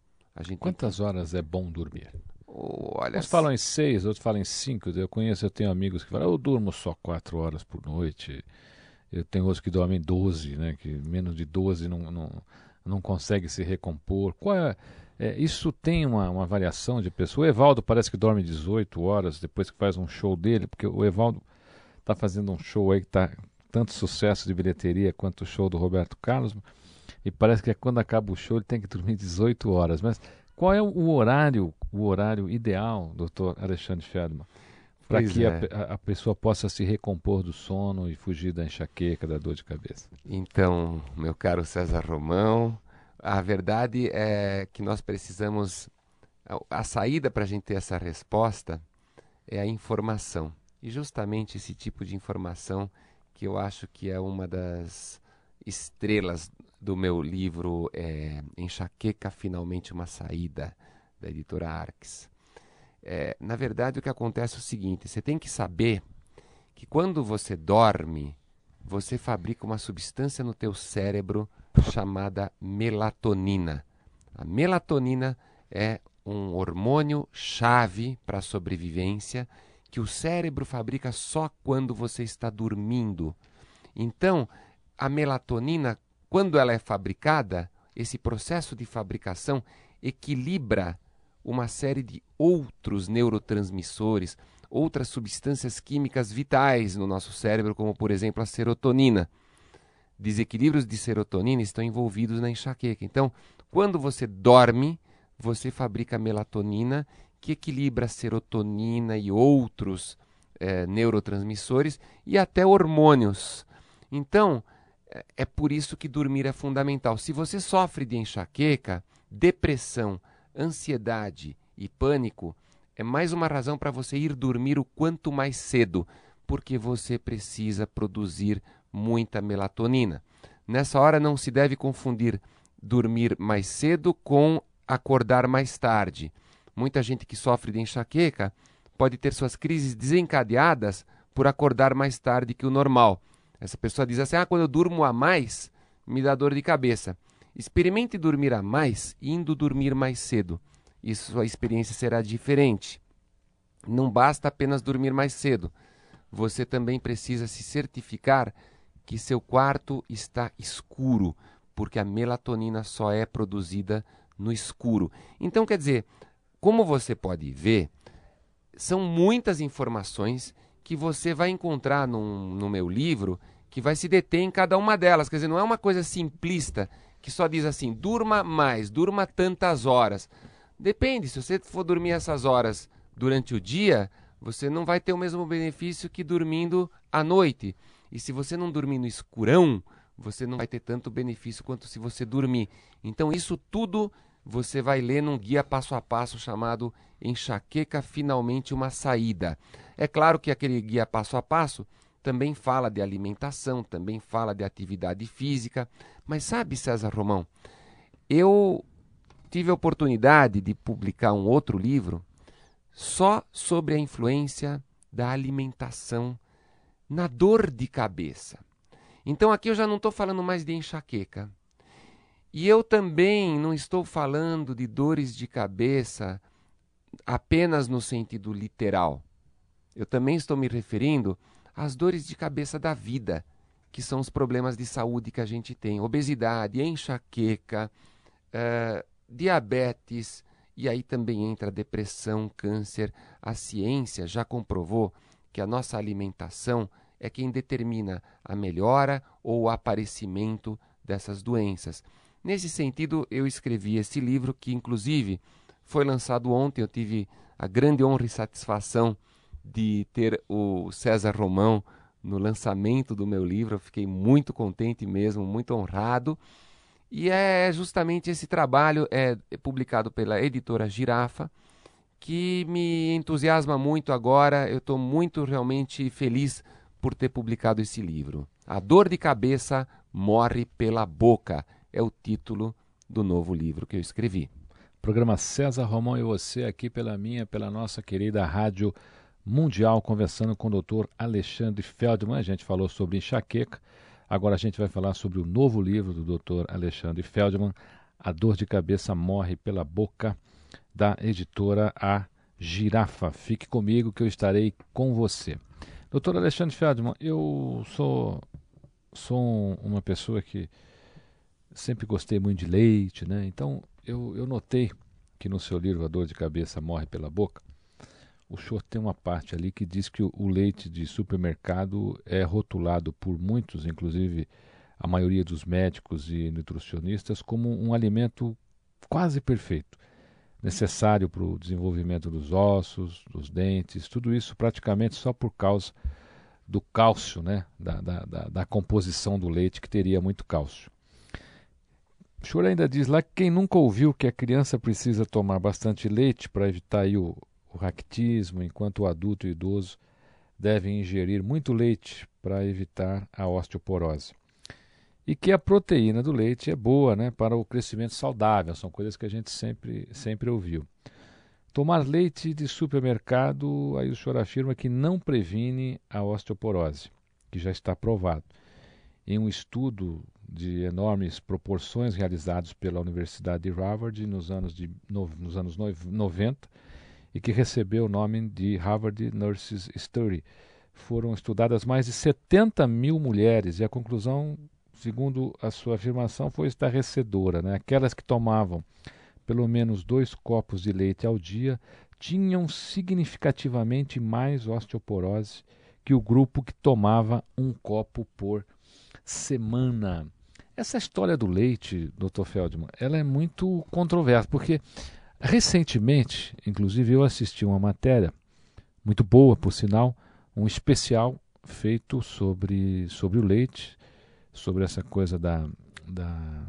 Quantas 0.59 0.97
que... 0.97 1.03
horas 1.03 1.35
é 1.35 1.43
bom 1.43 1.71
dormir? 1.71 2.11
olha, 2.57 3.19
Uns 3.19 3.27
falam 3.27 3.53
em 3.53 3.57
seis, 3.57 4.05
outros 4.05 4.23
falam 4.23 4.41
em 4.41 4.45
cinco. 4.45 4.91
Eu 4.91 5.09
conheço, 5.09 5.45
eu 5.45 5.51
tenho 5.51 5.71
amigos 5.71 6.05
que 6.05 6.11
falam, 6.11 6.31
eu 6.31 6.39
durmo 6.39 6.73
só 6.73 6.95
quatro 7.03 7.39
horas 7.39 7.63
por 7.63 7.85
noite. 7.85 8.45
Eu 9.13 9.25
tenho 9.25 9.45
outros 9.45 9.61
que 9.61 9.71
dormem 9.71 10.01
12, 10.01 10.57
né? 10.57 10.77
Que 10.79 10.89
menos 10.89 11.37
de 11.37 11.45
12 11.45 11.89
não, 11.89 12.11
não, 12.11 12.31
não 12.85 13.01
consegue 13.01 13.49
se 13.49 13.63
recompor. 13.63 14.35
Qual 14.35 14.57
é, 14.57 14.77
é, 15.19 15.39
isso 15.39 15.71
tem 15.73 16.07
uma, 16.07 16.29
uma 16.31 16.47
variação 16.47 17.01
de 17.01 17.11
pessoa. 17.11 17.47
O 17.47 17.49
Evaldo 17.49 17.83
parece 17.83 18.11
que 18.11 18.17
dorme 18.17 18.43
18 18.43 19.01
horas 19.03 19.39
depois 19.39 19.71
que 19.71 19.79
faz 19.79 19.97
um 19.97 20.07
show 20.07 20.37
dele, 20.37 20.67
porque 20.67 20.87
o 20.87 21.05
Evaldo 21.05 21.43
está 21.99 22.15
fazendo 22.15 22.53
um 22.53 22.59
show 22.59 22.91
aí 22.91 23.01
que 23.01 23.07
está 23.07 23.31
tanto 23.71 23.93
sucesso 23.93 24.47
de 24.47 24.55
bilheteria 24.55 25.13
quanto 25.13 25.43
o 25.43 25.47
show 25.47 25.69
do 25.69 25.79
Roberto 25.79 26.17
Carlos. 26.21 26.55
E 27.25 27.31
parece 27.31 27.63
que 27.63 27.71
é 27.71 27.75
quando 27.75 27.99
acaba 27.99 28.33
o 28.33 28.37
show 28.37 28.57
ele 28.57 28.65
tem 28.65 28.81
que 28.81 28.87
dormir 28.87 29.17
18 29.17 29.71
horas. 29.71 30.01
Mas 30.01 30.21
qual 30.55 30.73
é 30.73 30.81
o 30.81 31.11
horário, 31.11 31.75
o 31.93 32.05
horário 32.05 32.49
ideal, 32.49 33.13
doutor 33.15 33.57
Alexandre 33.61 34.05
Ferdman, 34.05 34.47
para 35.09 35.23
que 35.23 35.45
é. 35.45 35.69
a, 35.71 35.95
a, 35.95 35.99
pessoa 35.99 36.35
possa 36.35 36.69
se 36.69 36.85
recompor 36.85 37.43
do 37.43 37.53
sono 37.53 38.11
e 38.11 38.17
fugir 38.17 38.53
da 38.53 38.65
enxaqueca, 38.65 39.27
da 39.27 39.39
dor 39.39 39.55
de 39.55 39.63
cabeça? 39.63 40.09
Então, 40.25 41.03
meu 41.17 41.35
caro 41.35 41.65
César 41.65 42.05
Romão, 42.05 42.77
a 43.19 43.41
verdade 43.41 44.09
é 44.13 44.67
que 44.73 44.83
nós 44.83 45.01
precisamos. 45.01 45.89
A, 46.45 46.79
a 46.79 46.85
saída 46.85 47.31
para 47.31 47.45
a 47.45 47.47
gente 47.47 47.63
ter 47.65 47.75
essa 47.75 47.99
resposta 47.99 48.81
é 49.47 49.61
a 49.61 49.67
informação. 49.67 50.53
E 50.83 50.91
justamente 50.91 51.57
esse 51.57 51.75
tipo 51.75 52.05
de 52.05 52.15
informação 52.15 52.91
que 53.37 53.47
eu 53.47 53.59
acho 53.59 53.87
que 53.87 54.11
é 54.11 54.19
uma 54.19 54.49
das 54.49 55.21
estrelas 55.67 56.51
do 56.81 56.97
meu 56.97 57.21
livro 57.21 57.91
é, 57.93 58.43
Enxaqueca 58.57 59.31
Finalmente 59.31 59.93
uma 59.93 60.07
Saída, 60.07 60.75
da 61.21 61.29
editora 61.29 61.69
Arques. 61.69 62.31
É, 63.03 63.37
na 63.39 63.55
verdade, 63.55 63.99
o 63.99 64.03
que 64.03 64.09
acontece 64.09 64.55
é 64.55 64.59
o 64.59 64.63
seguinte: 64.63 65.07
você 65.07 65.21
tem 65.21 65.39
que 65.39 65.51
saber 65.51 66.03
que 66.75 66.87
quando 66.87 67.23
você 67.23 67.55
dorme, 67.55 68.35
você 68.83 69.19
fabrica 69.19 69.67
uma 69.67 69.77
substância 69.77 70.43
no 70.43 70.55
teu 70.55 70.73
cérebro 70.73 71.47
chamada 71.93 72.51
melatonina. 72.59 73.85
A 74.35 74.47
melatonina 74.47 75.37
é 75.71 76.01
um 76.25 76.55
hormônio 76.55 77.29
chave 77.33 78.19
para 78.25 78.39
a 78.39 78.43
sobrevivência 78.43 79.47
que 79.97 80.01
o 80.01 80.07
cérebro 80.07 80.67
fabrica 80.67 81.11
só 81.11 81.49
quando 81.65 81.95
você 81.95 82.23
está 82.23 82.51
dormindo. 82.51 83.35
Então, 83.95 84.47
a 84.99 85.09
melatonina, 85.09 85.99
quando 86.29 86.59
ela 86.59 86.71
é 86.71 86.79
fabricada, 86.79 87.71
esse 87.95 88.19
processo 88.19 88.77
de 88.77 88.85
fabricação 88.85 89.63
equilibra 90.03 91.01
uma 91.43 91.67
série 91.67 92.03
de 92.03 92.23
outros 92.37 93.09
neurotransmissores, 93.09 94.37
outras 94.69 95.09
substâncias 95.09 95.81
químicas 95.81 96.31
vitais 96.31 96.95
no 96.95 97.07
nosso 97.07 97.33
cérebro, 97.33 97.75
como 97.75 97.95
por 97.95 98.11
exemplo 98.11 98.43
a 98.43 98.47
serotonina. 98.47 99.31
Desequilíbrios 100.19 100.85
de 100.85 100.99
serotonina 100.99 101.63
estão 101.63 101.83
envolvidos 101.83 102.39
na 102.39 102.51
enxaqueca. 102.51 103.03
Então, 103.03 103.33
quando 103.71 103.99
você 103.99 104.27
dorme, 104.27 105.01
você 105.39 105.71
fabrica 105.71 106.19
melatonina 106.19 107.07
que 107.47 107.53
equilibra 107.53 108.07
a 108.07 108.09
serotonina 108.09 109.17
e 109.17 109.31
outros 109.31 110.19
é, 110.59 110.85
neurotransmissores 110.85 112.01
e 112.27 112.37
até 112.37 112.67
hormônios. 112.67 113.65
Então, 114.11 114.65
é, 115.09 115.25
é 115.37 115.45
por 115.45 115.71
isso 115.71 115.97
que 115.97 116.09
dormir 116.09 116.45
é 116.45 116.53
fundamental. 116.53 117.17
Se 117.17 117.31
você 117.31 117.61
sofre 117.61 118.05
de 118.05 118.17
enxaqueca, 118.17 119.01
depressão, 119.31 120.21
ansiedade 120.59 121.57
e 121.79 121.89
pânico, 121.89 122.53
é 122.97 123.05
mais 123.05 123.33
uma 123.33 123.47
razão 123.47 123.79
para 123.79 123.93
você 123.93 124.19
ir 124.19 124.35
dormir 124.35 124.77
o 124.77 124.85
quanto 124.85 125.31
mais 125.31 125.57
cedo, 125.57 126.05
porque 126.49 126.77
você 126.77 127.17
precisa 127.17 127.87
produzir 127.87 128.61
muita 128.93 129.41
melatonina. 129.41 130.21
Nessa 130.67 130.99
hora 130.99 131.21
não 131.21 131.37
se 131.37 131.53
deve 131.53 131.77
confundir 131.77 132.41
dormir 132.83 133.37
mais 133.39 133.69
cedo 133.69 134.13
com 134.13 134.61
acordar 134.85 135.47
mais 135.47 135.79
tarde. 135.79 136.33
Muita 136.77 137.03
gente 137.03 137.25
que 137.25 137.35
sofre 137.35 137.73
de 137.73 137.81
enxaqueca 137.81 138.53
pode 138.99 139.17
ter 139.17 139.33
suas 139.33 139.57
crises 139.57 139.95
desencadeadas 139.95 141.07
por 141.35 141.47
acordar 141.47 141.95
mais 141.95 142.19
tarde 142.19 142.53
que 142.53 142.67
o 142.67 142.71
normal. 142.71 143.23
Essa 143.59 143.79
pessoa 143.79 144.07
diz 144.07 144.19
assim: 144.19 144.37
ah, 144.37 144.45
quando 144.45 144.61
eu 144.61 144.69
durmo 144.69 145.03
a 145.03 145.13
mais, 145.13 145.71
me 146.07 146.23
dá 146.23 146.35
dor 146.35 146.55
de 146.55 146.61
cabeça. 146.61 147.17
Experimente 147.55 148.19
dormir 148.19 148.53
a 148.53 148.63
mais 148.63 149.17
indo 149.21 149.55
dormir 149.55 149.95
mais 149.95 150.19
cedo. 150.19 150.61
Isso 151.03 151.33
sua 151.33 151.47
experiência 151.47 151.95
será 151.95 152.21
diferente. 152.21 153.01
Não 153.89 154.11
basta 154.11 154.49
apenas 154.49 154.83
dormir 154.83 155.15
mais 155.15 155.33
cedo. 155.33 155.73
Você 156.31 156.67
também 156.67 157.01
precisa 157.01 157.47
se 157.47 157.63
certificar 157.63 158.53
que 159.07 159.17
seu 159.17 159.41
quarto 159.41 160.05
está 160.11 160.51
escuro, 160.59 161.35
porque 161.75 161.99
a 161.99 162.05
melatonina 162.05 162.83
só 162.83 163.13
é 163.13 163.25
produzida 163.25 164.05
no 164.37 164.53
escuro. 164.53 165.11
Então, 165.41 165.65
quer 165.65 165.79
dizer, 165.79 166.05
como 166.67 166.85
você 166.85 167.15
pode 167.15 167.49
ver, 167.53 167.89
são 168.77 168.99
muitas 168.99 169.61
informações 169.61 170.53
que 170.83 170.97
você 170.97 171.33
vai 171.33 171.49
encontrar 171.49 172.09
num, 172.09 172.57
no 172.57 172.69
meu 172.69 172.89
livro 172.89 173.39
que 173.71 173.81
vai 173.81 173.95
se 173.95 174.09
deter 174.09 174.41
em 174.41 174.51
cada 174.51 174.77
uma 174.77 174.99
delas. 174.99 175.29
Quer 175.29 175.37
dizer, 175.37 175.47
não 175.47 175.61
é 175.61 175.63
uma 175.63 175.79
coisa 175.79 176.03
simplista 176.03 176.91
que 177.23 177.31
só 177.31 177.47
diz 177.47 177.65
assim: 177.65 177.93
durma 177.93 178.43
mais, 178.43 178.91
durma 178.91 179.29
tantas 179.29 179.87
horas. 179.87 180.29
Depende, 180.77 181.29
se 181.29 181.41
você 181.41 181.61
for 181.61 181.85
dormir 181.85 182.11
essas 182.11 182.45
horas 182.45 182.91
durante 183.17 183.55
o 183.55 183.61
dia, 183.61 184.11
você 184.41 184.69
não 184.69 184.85
vai 184.85 184.99
ter 184.99 185.13
o 185.13 185.19
mesmo 185.19 185.47
benefício 185.47 186.11
que 186.11 186.25
dormindo 186.25 186.91
à 187.13 187.23
noite. 187.23 187.77
E 188.11 188.19
se 188.19 188.33
você 188.33 188.57
não 188.57 188.73
dormir 188.73 188.99
no 188.99 189.07
escurão, 189.07 189.81
você 190.19 190.49
não 190.49 190.57
vai 190.59 190.67
ter 190.67 190.81
tanto 190.81 191.13
benefício 191.13 191.63
quanto 191.63 191.87
se 191.87 192.01
você 192.01 192.25
dormir. 192.25 192.69
Então, 193.05 193.33
isso 193.33 193.57
tudo 193.57 194.11
você 194.49 194.81
vai 194.81 195.01
ler 195.01 195.21
num 195.21 195.37
guia 195.37 195.65
passo 195.65 195.97
a 195.97 196.01
passo 196.01 196.39
chamado 196.39 196.95
Enxaqueca 197.21 198.01
Finalmente 198.01 198.73
uma 198.73 198.91
Saída. 198.91 199.59
É 199.97 200.07
claro 200.07 200.39
que 200.39 200.53
aquele 200.53 200.81
guia 200.81 201.05
passo 201.05 201.37
a 201.37 201.43
passo 201.43 201.85
também 202.23 202.55
fala 202.55 202.89
de 202.89 203.03
alimentação, 203.03 203.83
também 203.83 204.21
fala 204.21 204.55
de 204.55 204.63
atividade 204.63 205.27
física. 205.27 205.89
Mas 206.25 206.45
sabe, 206.45 206.77
César 206.77 207.13
Romão, 207.13 207.45
eu 208.31 208.85
tive 209.51 209.71
a 209.71 209.75
oportunidade 209.75 210.61
de 210.61 210.75
publicar 210.75 211.33
um 211.33 211.47
outro 211.47 211.77
livro 211.77 212.25
só 212.93 213.43
sobre 213.51 213.95
a 213.95 213.99
influência 213.99 214.83
da 215.13 215.31
alimentação 215.31 216.39
na 217.11 217.27
dor 217.27 217.69
de 217.69 217.89
cabeça. 217.89 218.59
Então 219.25 219.51
aqui 219.51 219.71
eu 219.71 219.75
já 219.75 219.89
não 219.89 219.97
estou 219.97 220.13
falando 220.13 220.43
mais 220.43 220.65
de 220.65 220.73
enxaqueca. 220.73 221.51
E 222.59 222.67
eu 222.67 222.83
também 222.83 223.59
não 223.59 223.75
estou 223.75 224.03
falando 224.03 224.75
de 224.75 224.87
dores 224.87 225.37
de 225.37 225.47
cabeça 225.47 226.41
apenas 227.27 227.87
no 227.87 228.01
sentido 228.01 228.51
literal. 228.51 229.23
Eu 229.95 230.07
também 230.07 230.37
estou 230.37 230.57
me 230.57 230.67
referindo 230.67 231.37
às 231.75 231.95
dores 231.95 232.27
de 232.27 232.35
cabeça 232.35 232.79
da 232.79 232.95
vida, 232.95 233.45
que 233.93 234.01
são 234.01 234.19
os 234.19 234.31
problemas 234.31 234.75
de 234.75 234.87
saúde 234.87 235.31
que 235.31 235.43
a 235.43 235.45
gente 235.45 235.75
tem: 235.75 236.01
obesidade, 236.01 236.81
enxaqueca, 236.81 237.91
uh, 238.49 239.07
diabetes, 239.29 240.43
e 240.75 240.89
aí 240.89 241.03
também 241.03 241.45
entra 241.45 241.71
depressão, 241.71 242.51
câncer. 242.57 243.13
A 243.43 243.53
ciência 243.53 244.27
já 244.27 244.47
comprovou 244.47 245.13
que 245.53 245.61
a 245.61 245.67
nossa 245.67 245.99
alimentação 245.99 246.89
é 247.21 247.29
quem 247.29 247.51
determina 247.51 248.23
a 248.43 248.57
melhora 248.57 249.23
ou 249.43 249.65
o 249.65 249.69
aparecimento 249.69 250.81
dessas 251.05 251.43
doenças. 251.43 252.03
Nesse 252.47 252.69
sentido, 252.69 253.27
eu 253.29 253.45
escrevi 253.45 253.97
esse 253.97 254.21
livro, 254.21 254.55
que 254.55 254.73
inclusive 254.73 255.41
foi 255.83 256.05
lançado 256.05 256.53
ontem. 256.53 256.81
Eu 256.81 256.87
tive 256.87 257.29
a 257.59 257.67
grande 257.67 258.05
honra 258.05 258.25
e 258.25 258.29
satisfação 258.29 259.17
de 259.65 260.07
ter 260.13 260.41
o 260.49 260.93
César 260.93 261.35
Romão 261.37 261.83
no 262.23 262.39
lançamento 262.39 263.17
do 263.17 263.27
meu 263.27 263.45
livro. 263.45 263.75
Eu 263.75 263.79
fiquei 263.81 264.07
muito 264.07 264.53
contente 264.53 265.05
mesmo, 265.05 265.45
muito 265.45 265.75
honrado. 265.75 266.39
E 267.11 267.29
é 267.29 267.69
justamente 267.73 268.31
esse 268.31 268.47
trabalho, 268.47 269.09
é, 269.11 269.37
é 269.51 269.57
publicado 269.57 270.09
pela 270.09 270.41
editora 270.41 270.89
Girafa, 270.89 271.51
que 272.21 272.65
me 272.69 273.13
entusiasma 273.17 273.77
muito 273.77 274.13
agora. 274.13 274.71
Eu 274.71 274.79
estou 274.79 274.97
muito 274.97 275.43
realmente 275.43 276.09
feliz 276.11 276.63
por 277.01 277.13
ter 277.13 277.29
publicado 277.29 277.83
esse 277.83 278.01
livro. 278.01 278.47
A 278.65 278.79
dor 278.79 279.09
de 279.09 279.19
cabeça 279.19 279.85
morre 280.13 280.65
pela 280.65 281.05
boca 281.05 281.67
é 281.97 282.03
o 282.03 282.13
título 282.23 282.77
do 283.09 283.25
novo 283.25 283.55
livro 283.55 283.87
que 283.87 283.97
eu 283.97 284.01
escrevi. 284.01 284.51
Programa 285.01 285.39
César 285.39 285.85
Romão 285.85 286.19
e 286.19 286.23
você 286.23 286.65
aqui 286.65 286.91
pela 286.91 287.17
minha, 287.17 287.47
pela 287.47 287.71
nossa 287.71 288.03
querida 288.03 288.45
Rádio 288.45 288.95
Mundial, 289.43 290.03
conversando 290.03 290.55
com 290.55 290.69
o 290.69 290.71
doutor 290.71 291.09
Alexandre 291.19 291.83
Feldman. 291.83 292.37
A 292.37 292.43
gente 292.43 292.67
falou 292.67 292.87
sobre 292.87 293.17
enxaqueca. 293.17 293.81
Agora 294.29 294.57
a 294.57 294.59
gente 294.59 294.79
vai 294.79 294.89
falar 294.89 295.15
sobre 295.15 295.39
o 295.39 295.47
novo 295.47 295.81
livro 295.81 296.13
do 296.13 296.23
doutor 296.23 296.67
Alexandre 296.69 297.23
Feldman, 297.23 297.73
A 298.19 298.31
Dor 298.31 298.57
de 298.57 298.67
Cabeça 298.67 299.15
Morre 299.15 299.57
pela 299.57 299.83
Boca, 299.83 300.37
da 300.95 301.17
editora 301.23 301.95
A 301.99 302.27
Girafa. 302.59 303.33
Fique 303.33 303.67
comigo 303.67 304.13
que 304.13 304.23
eu 304.23 304.27
estarei 304.27 304.75
com 304.93 305.15
você. 305.15 305.57
Doutor 306.11 306.37
Alexandre 306.37 306.77
Feldman, 306.77 307.15
eu 307.19 307.83
sou, 307.87 308.43
sou 309.15 309.79
uma 309.83 310.03
pessoa 310.03 310.43
que 310.43 310.69
sempre 311.77 312.07
gostei 312.07 312.41
muito 312.41 312.61
de 312.61 312.67
leite, 312.67 313.29
né? 313.29 313.45
Então 313.47 313.83
eu, 314.05 314.35
eu 314.37 314.47
notei 314.47 314.91
que 315.39 315.49
no 315.49 315.61
seu 315.61 315.79
livro 315.79 316.05
A 316.05 316.09
Dor 316.09 316.27
de 316.27 316.35
Cabeça 316.35 316.81
Morre 316.81 317.07
pela 317.07 317.31
Boca, 317.31 317.63
o 318.49 318.57
senhor 318.57 318.83
tem 318.83 319.01
uma 319.01 319.15
parte 319.15 319.55
ali 319.55 319.71
que 319.71 319.85
diz 319.85 320.09
que 320.09 320.23
o, 320.23 320.33
o 320.37 320.49
leite 320.49 320.89
de 320.89 321.07
supermercado 321.07 322.21
é 322.25 322.43
rotulado 322.43 323.13
por 323.13 323.39
muitos, 323.39 323.85
inclusive 323.87 324.49
a 324.99 325.07
maioria 325.07 325.45
dos 325.45 325.65
médicos 325.65 326.31
e 326.31 326.51
nutricionistas, 326.51 327.43
como 327.43 327.69
um 327.69 327.93
alimento 327.93 328.57
quase 329.11 329.41
perfeito, 329.41 329.99
necessário 330.63 331.29
para 331.29 331.43
o 331.43 331.59
desenvolvimento 331.59 332.31
dos 332.31 332.53
ossos, 332.53 333.25
dos 333.31 333.51
dentes, 333.51 334.09
tudo 334.09 334.35
isso 334.35 334.57
praticamente 334.57 335.15
só 335.15 335.33
por 335.33 335.51
causa 335.51 335.93
do 336.67 336.81
cálcio, 336.81 337.43
né? 337.43 337.67
da, 337.79 338.01
da, 338.01 338.25
da, 338.25 338.49
da 338.49 338.67
composição 338.67 339.39
do 339.39 339.49
leite, 339.49 339.81
que 339.81 339.89
teria 339.89 340.21
muito 340.21 340.45
cálcio. 340.45 340.91
O 342.47 342.49
senhor 342.49 342.67
ainda 342.67 342.89
diz 342.89 343.09
lá 343.09 343.21
que 343.21 343.31
quem 343.35 343.51
nunca 343.51 343.77
ouviu 343.77 344.15
que 344.15 344.29
a 344.29 344.31
criança 344.31 344.79
precisa 344.79 345.27
tomar 345.27 345.59
bastante 345.59 346.09
leite 346.09 346.49
para 346.49 346.69
evitar 346.69 347.05
o, 347.09 347.37
o 347.75 347.77
ractismo, 347.77 348.63
enquanto 348.63 349.01
o 349.01 349.07
adulto 349.07 349.49
e 349.49 349.51
o 349.51 349.53
idoso 349.53 349.99
devem 350.57 351.01
ingerir 351.01 351.43
muito 351.43 351.73
leite 351.73 352.25
para 352.41 352.65
evitar 352.65 353.29
a 353.37 353.49
osteoporose. 353.49 354.33
E 355.27 355.35
que 355.35 355.51
a 355.51 355.59
proteína 355.59 356.23
do 356.23 356.31
leite 356.31 356.71
é 356.71 356.77
boa 356.77 357.17
né, 357.17 357.33
para 357.33 357.57
o 357.57 357.65
crescimento 357.65 358.15
saudável, 358.15 358.77
são 358.77 358.93
coisas 358.93 359.17
que 359.17 359.27
a 359.27 359.31
gente 359.31 359.51
sempre, 359.51 360.09
sempre 360.13 360.49
ouviu. 360.49 360.87
Tomar 361.73 362.07
leite 362.07 362.55
de 362.55 362.69
supermercado, 362.69 363.99
aí 363.99 364.09
o 364.09 364.15
senhor 364.15 364.37
afirma 364.37 364.73
que 364.73 364.89
não 364.89 365.19
previne 365.19 366.01
a 366.09 366.23
osteoporose, 366.23 367.11
que 367.51 367.59
já 367.59 367.73
está 367.73 367.97
provado. 367.97 368.45
Em 369.27 369.37
um 369.37 369.49
estudo 369.49 370.23
de 370.49 370.83
enormes 370.83 371.41
proporções 371.41 372.15
realizados 372.15 372.73
pela 372.73 373.01
Universidade 373.01 373.65
de 373.65 373.71
Harvard 373.71 374.27
nos 374.27 374.51
anos, 374.51 374.75
de, 374.75 374.91
no, 375.09 375.29
nos 375.39 375.57
anos 375.57 375.77
90 375.77 376.69
e 377.35 377.41
que 377.41 377.53
recebeu 377.53 378.07
o 378.07 378.09
nome 378.09 378.49
de 378.49 378.77
Harvard 378.77 379.31
Nurses 379.35 379.91
Study. 379.97 380.43
Foram 380.95 381.35
estudadas 381.35 381.85
mais 381.85 382.07
de 382.07 382.13
70 382.13 382.87
mil 382.87 383.21
mulheres 383.21 383.79
e 383.79 383.85
a 383.85 383.89
conclusão, 383.89 384.57
segundo 384.95 385.55
a 385.61 385.71
sua 385.71 385.97
afirmação, 385.97 386.51
foi 386.51 386.69
estarrecedora. 386.69 387.61
Né? 387.61 387.75
Aquelas 387.75 388.15
que 388.15 388.25
tomavam 388.25 388.83
pelo 389.47 389.69
menos 389.69 390.03
dois 390.03 390.35
copos 390.35 390.83
de 390.83 390.93
leite 390.93 391.27
ao 391.27 391.39
dia 391.39 391.79
tinham 392.19 392.67
significativamente 392.67 394.19
mais 394.19 394.67
osteoporose 394.67 395.63
que 396.05 396.15
o 396.15 396.21
grupo 396.21 396.63
que 396.63 396.73
tomava 396.73 397.45
um 397.59 397.73
copo 397.73 398.27
por 398.37 398.65
semana. 399.25 400.27
Essa 400.77 400.99
história 400.99 401.37
do 401.37 401.47
leite, 401.47 402.13
Dr. 402.19 402.45
Feldman, 402.45 402.89
ela 403.01 403.17
é 403.17 403.23
muito 403.23 403.85
controversa, 403.91 404.47
porque 404.47 404.81
recentemente, 405.41 406.55
inclusive 406.67 407.15
eu 407.15 407.23
assisti 407.23 407.65
uma 407.65 407.79
matéria 407.79 408.33
muito 409.03 409.25
boa, 409.25 409.57
por 409.57 409.73
sinal, 409.73 410.15
um 410.55 410.67
especial 410.67 411.41
feito 411.65 412.21
sobre, 412.21 413.09
sobre 413.09 413.39
o 413.39 413.45
leite, 413.45 413.97
sobre 414.53 414.85
essa 414.85 415.03
coisa 415.03 415.39
da, 415.39 415.67
da 416.07 416.63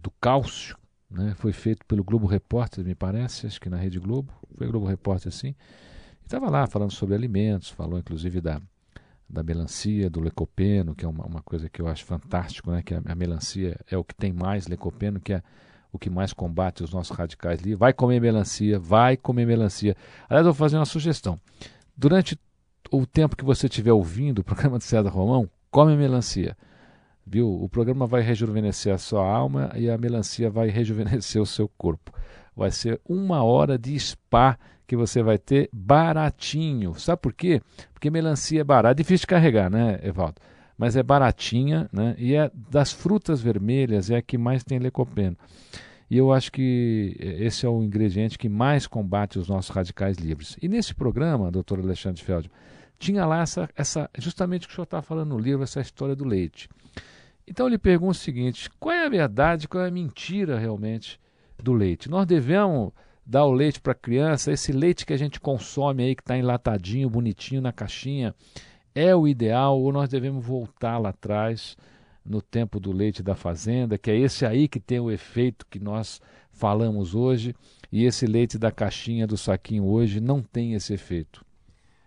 do 0.00 0.10
cálcio, 0.20 0.76
né? 1.10 1.34
Foi 1.36 1.52
feito 1.52 1.84
pelo 1.84 2.02
Globo 2.02 2.26
Repórter, 2.26 2.84
me 2.84 2.94
parece, 2.94 3.46
acho 3.46 3.60
que 3.60 3.68
na 3.68 3.76
Rede 3.76 3.98
Globo, 3.98 4.32
foi 4.56 4.66
Globo 4.66 4.86
Repórter 4.86 5.30
sim. 5.30 5.54
Estava 6.22 6.48
lá 6.48 6.66
falando 6.66 6.92
sobre 6.92 7.14
alimentos, 7.14 7.68
falou 7.68 7.98
inclusive 7.98 8.40
da 8.40 8.60
da 9.34 9.42
melancia, 9.42 10.08
do 10.08 10.20
lecopeno, 10.20 10.94
que 10.94 11.04
é 11.04 11.08
uma, 11.08 11.26
uma 11.26 11.42
coisa 11.42 11.68
que 11.68 11.82
eu 11.82 11.88
acho 11.88 12.04
fantástico, 12.04 12.70
né? 12.70 12.82
que 12.82 12.94
a, 12.94 13.02
a, 13.04 13.14
melancia 13.14 13.78
é 13.90 13.98
o 13.98 14.04
que 14.04 14.14
tem 14.14 14.32
mais 14.32 14.68
lecopeno, 14.68 15.20
que 15.20 15.32
é 15.32 15.42
o 15.92 15.98
que 15.98 16.08
mais 16.08 16.32
combate 16.32 16.82
os 16.82 16.92
nossos 16.92 17.16
radicais 17.16 17.60
livres. 17.60 17.78
Vai 17.78 17.92
comer 17.92 18.20
melancia, 18.20 18.78
vai 18.78 19.16
comer 19.16 19.44
melancia. 19.44 19.96
Aliás, 20.28 20.46
eu 20.46 20.52
vou 20.52 20.58
fazer 20.58 20.76
uma 20.76 20.86
sugestão. 20.86 21.38
Durante 21.96 22.38
o 22.90 23.04
tempo 23.04 23.36
que 23.36 23.44
você 23.44 23.66
estiver 23.66 23.92
ouvindo 23.92 24.38
o 24.38 24.44
programa 24.44 24.78
de 24.78 24.84
César 24.84 25.10
Romão, 25.10 25.50
come 25.70 25.96
melancia. 25.96 26.56
Viu? 27.26 27.48
O 27.48 27.68
programa 27.68 28.06
vai 28.06 28.22
rejuvenescer 28.22 28.94
a 28.94 28.98
sua 28.98 29.26
alma 29.26 29.72
e 29.74 29.90
a 29.90 29.98
melancia 29.98 30.48
vai 30.48 30.68
rejuvenescer 30.68 31.42
o 31.42 31.46
seu 31.46 31.68
corpo. 31.68 32.12
Vai 32.56 32.70
ser 32.70 33.00
uma 33.08 33.42
hora 33.42 33.78
de 33.78 33.98
spa 33.98 34.58
que 34.86 34.96
você 34.96 35.22
vai 35.22 35.38
ter 35.38 35.68
baratinho. 35.72 36.94
Sabe 36.94 37.20
por 37.20 37.32
quê? 37.32 37.60
Porque 37.92 38.10
melancia 38.10 38.60
é 38.60 38.64
barata, 38.64 38.92
é 38.92 39.02
difícil 39.02 39.22
de 39.22 39.28
carregar, 39.28 39.70
né, 39.70 39.98
Evaldo? 40.02 40.36
Mas 40.76 40.96
é 40.96 41.02
baratinha, 41.02 41.88
né? 41.92 42.14
E 42.18 42.34
é 42.34 42.50
das 42.70 42.92
frutas 42.92 43.40
vermelhas 43.40 44.10
é 44.10 44.16
a 44.16 44.22
que 44.22 44.36
mais 44.36 44.64
tem 44.64 44.78
licopeno. 44.78 45.36
E 46.10 46.18
eu 46.18 46.32
acho 46.32 46.52
que 46.52 47.16
esse 47.18 47.64
é 47.64 47.68
o 47.68 47.82
ingrediente 47.82 48.38
que 48.38 48.48
mais 48.48 48.86
combate 48.86 49.38
os 49.38 49.48
nossos 49.48 49.70
radicais 49.70 50.18
livres. 50.18 50.56
E 50.60 50.68
nesse 50.68 50.94
programa, 50.94 51.50
doutor 51.50 51.78
Alexandre 51.78 52.22
Feldman, 52.22 52.50
tinha 52.98 53.24
lá 53.24 53.40
essa, 53.40 53.68
essa 53.76 54.10
justamente 54.18 54.64
o 54.64 54.68
que 54.68 54.72
o 54.72 54.76
senhor 54.76 54.84
está 54.84 55.02
falando 55.02 55.30
no 55.30 55.38
livro, 55.38 55.62
essa 55.62 55.80
história 55.80 56.14
do 56.14 56.24
leite. 56.24 56.68
Então 57.46 57.68
lhe 57.68 57.78
pergunto 57.78 58.12
o 58.12 58.14
seguinte: 58.14 58.68
qual 58.78 58.94
é 58.94 59.06
a 59.06 59.08
verdade, 59.08 59.68
qual 59.68 59.84
é 59.84 59.88
a 59.88 59.90
mentira 59.90 60.58
realmente 60.58 61.18
do 61.64 61.72
leite? 61.72 62.08
Nós 62.08 62.26
devemos 62.26 62.92
dar 63.26 63.44
o 63.46 63.52
leite 63.52 63.80
para 63.80 63.92
a 63.92 63.96
criança, 63.96 64.52
esse 64.52 64.70
leite 64.70 65.06
que 65.06 65.12
a 65.12 65.16
gente 65.16 65.40
consome 65.40 66.04
aí, 66.04 66.14
que 66.14 66.22
está 66.22 66.36
enlatadinho, 66.36 67.10
bonitinho 67.10 67.60
na 67.60 67.72
caixinha, 67.72 68.34
é 68.94 69.16
o 69.16 69.26
ideal 69.26 69.80
ou 69.80 69.92
nós 69.92 70.08
devemos 70.08 70.44
voltar 70.44 70.98
lá 70.98 71.08
atrás 71.08 71.76
no 72.24 72.40
tempo 72.40 72.78
do 72.78 72.92
leite 72.92 73.22
da 73.22 73.34
fazenda, 73.34 73.98
que 73.98 74.10
é 74.10 74.16
esse 74.16 74.46
aí 74.46 74.68
que 74.68 74.78
tem 74.78 75.00
o 75.00 75.10
efeito 75.10 75.66
que 75.68 75.78
nós 75.78 76.20
falamos 76.52 77.14
hoje, 77.14 77.54
e 77.90 78.04
esse 78.04 78.26
leite 78.26 78.58
da 78.58 78.70
caixinha 78.70 79.26
do 79.26 79.36
saquinho 79.36 79.84
hoje 79.84 80.20
não 80.20 80.40
tem 80.40 80.74
esse 80.74 80.94
efeito. 80.94 81.44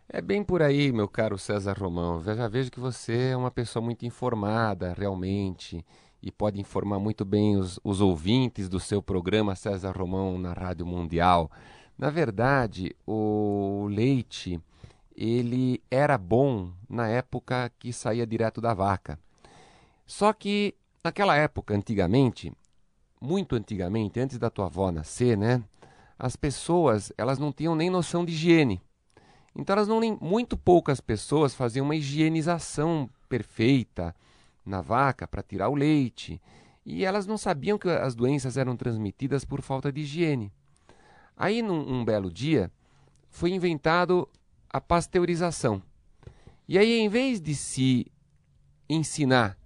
É 0.10 0.22
bem 0.22 0.41
por 0.41 0.62
aí, 0.62 0.91
meu 0.91 1.08
caro 1.08 1.38
César 1.38 1.78
Romão. 1.78 2.24
Já 2.24 2.47
vejo 2.47 2.72
que 2.72 2.80
você 2.80 3.32
é 3.32 3.38
uma 3.38 3.51
pessoa 3.51 3.84
muito 3.84 4.05
informada, 4.05 4.93
realmente 4.97 5.84
e 6.22 6.32
pode 6.32 6.59
informar 6.59 6.99
muito 6.99 7.24
bem 7.24 7.57
os, 7.57 7.80
os 7.84 8.01
ouvintes 8.01 8.68
do 8.68 8.80
seu 8.80 9.01
programa 9.01 9.55
César 9.55 9.91
Romão 9.91 10.38
na 10.38 10.53
Rádio 10.53 10.86
Mundial. 10.86 11.51
Na 11.97 12.09
verdade, 12.09 12.95
o 13.05 13.88
leite 13.89 14.59
ele 15.15 15.82
era 15.89 16.18
bom 16.18 16.72
na 16.88 17.07
época 17.07 17.72
que 17.80 17.91
saía 17.91 18.26
direto 18.26 18.61
da 18.61 18.74
vaca. 18.74 19.20
Só 20.05 20.32
que 20.32 20.76
naquela 21.03 21.36
época, 21.36 21.74
antigamente, 21.74 22.53
muito 23.20 23.55
antigamente, 23.55 24.20
antes 24.20 24.38
da 24.38 24.49
tua 24.49 24.65
avó 24.65 24.91
nascer, 24.91 25.38
né? 25.38 25.63
As 26.20 26.36
pessoas, 26.36 27.11
elas 27.18 27.39
não 27.39 27.51
tinham 27.51 27.76
nem 27.76 27.89
noção 27.89 28.24
de 28.24 28.32
higiene. 28.32 28.82
Então 29.55 29.76
elas 29.76 29.88
não 29.88 29.99
muito 30.22 30.55
poucas 30.55 31.01
pessoas 31.01 31.55
faziam 31.55 31.84
uma 31.84 31.95
higienização 31.95 33.09
perfeita, 33.28 34.15
na 34.68 34.82
vaca 34.82 35.28
para 35.28 35.41
tirar 35.41 35.70
o 35.70 35.76
leite, 35.76 36.41
e 36.86 37.03
elas 37.03 37.26
não 37.26 37.38
sabiam 37.38 37.78
que 37.78 37.89
as 37.89 38.15
doenças 38.15 38.57
eram 38.57 38.76
transmitidas 38.76 39.43
por 39.43 39.61
falta 39.61 39.91
de 39.91 40.01
higiene. 40.01 40.51
Aí, 41.36 41.61
num 41.61 41.99
um 41.99 42.05
belo 42.05 42.32
dia, 42.32 42.72
foi 43.30 43.51
inventado 43.51 44.28
a 44.70 44.80
pasteurização. 44.80 45.82
E 46.68 46.78
aí, 46.78 46.99
em 46.99 47.09
vez 47.09 47.41
de 47.41 47.55
se 47.55 48.07
ensinar 48.89 49.57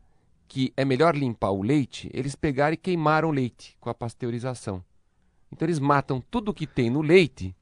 que 0.47 0.73
é 0.75 0.83
melhor 0.83 1.15
limpar 1.15 1.51
o 1.51 1.61
leite, 1.61 2.09
eles 2.13 2.35
pegaram 2.35 2.73
e 2.73 2.77
queimaram 2.77 3.29
o 3.29 3.31
leite 3.31 3.77
com 3.79 3.89
a 3.89 3.93
pasteurização. 3.93 4.83
Então, 5.51 5.65
eles 5.65 5.79
matam 5.79 6.21
tudo 6.29 6.53
que 6.53 6.67
tem 6.67 6.89
no 6.89 7.01
leite 7.01 7.55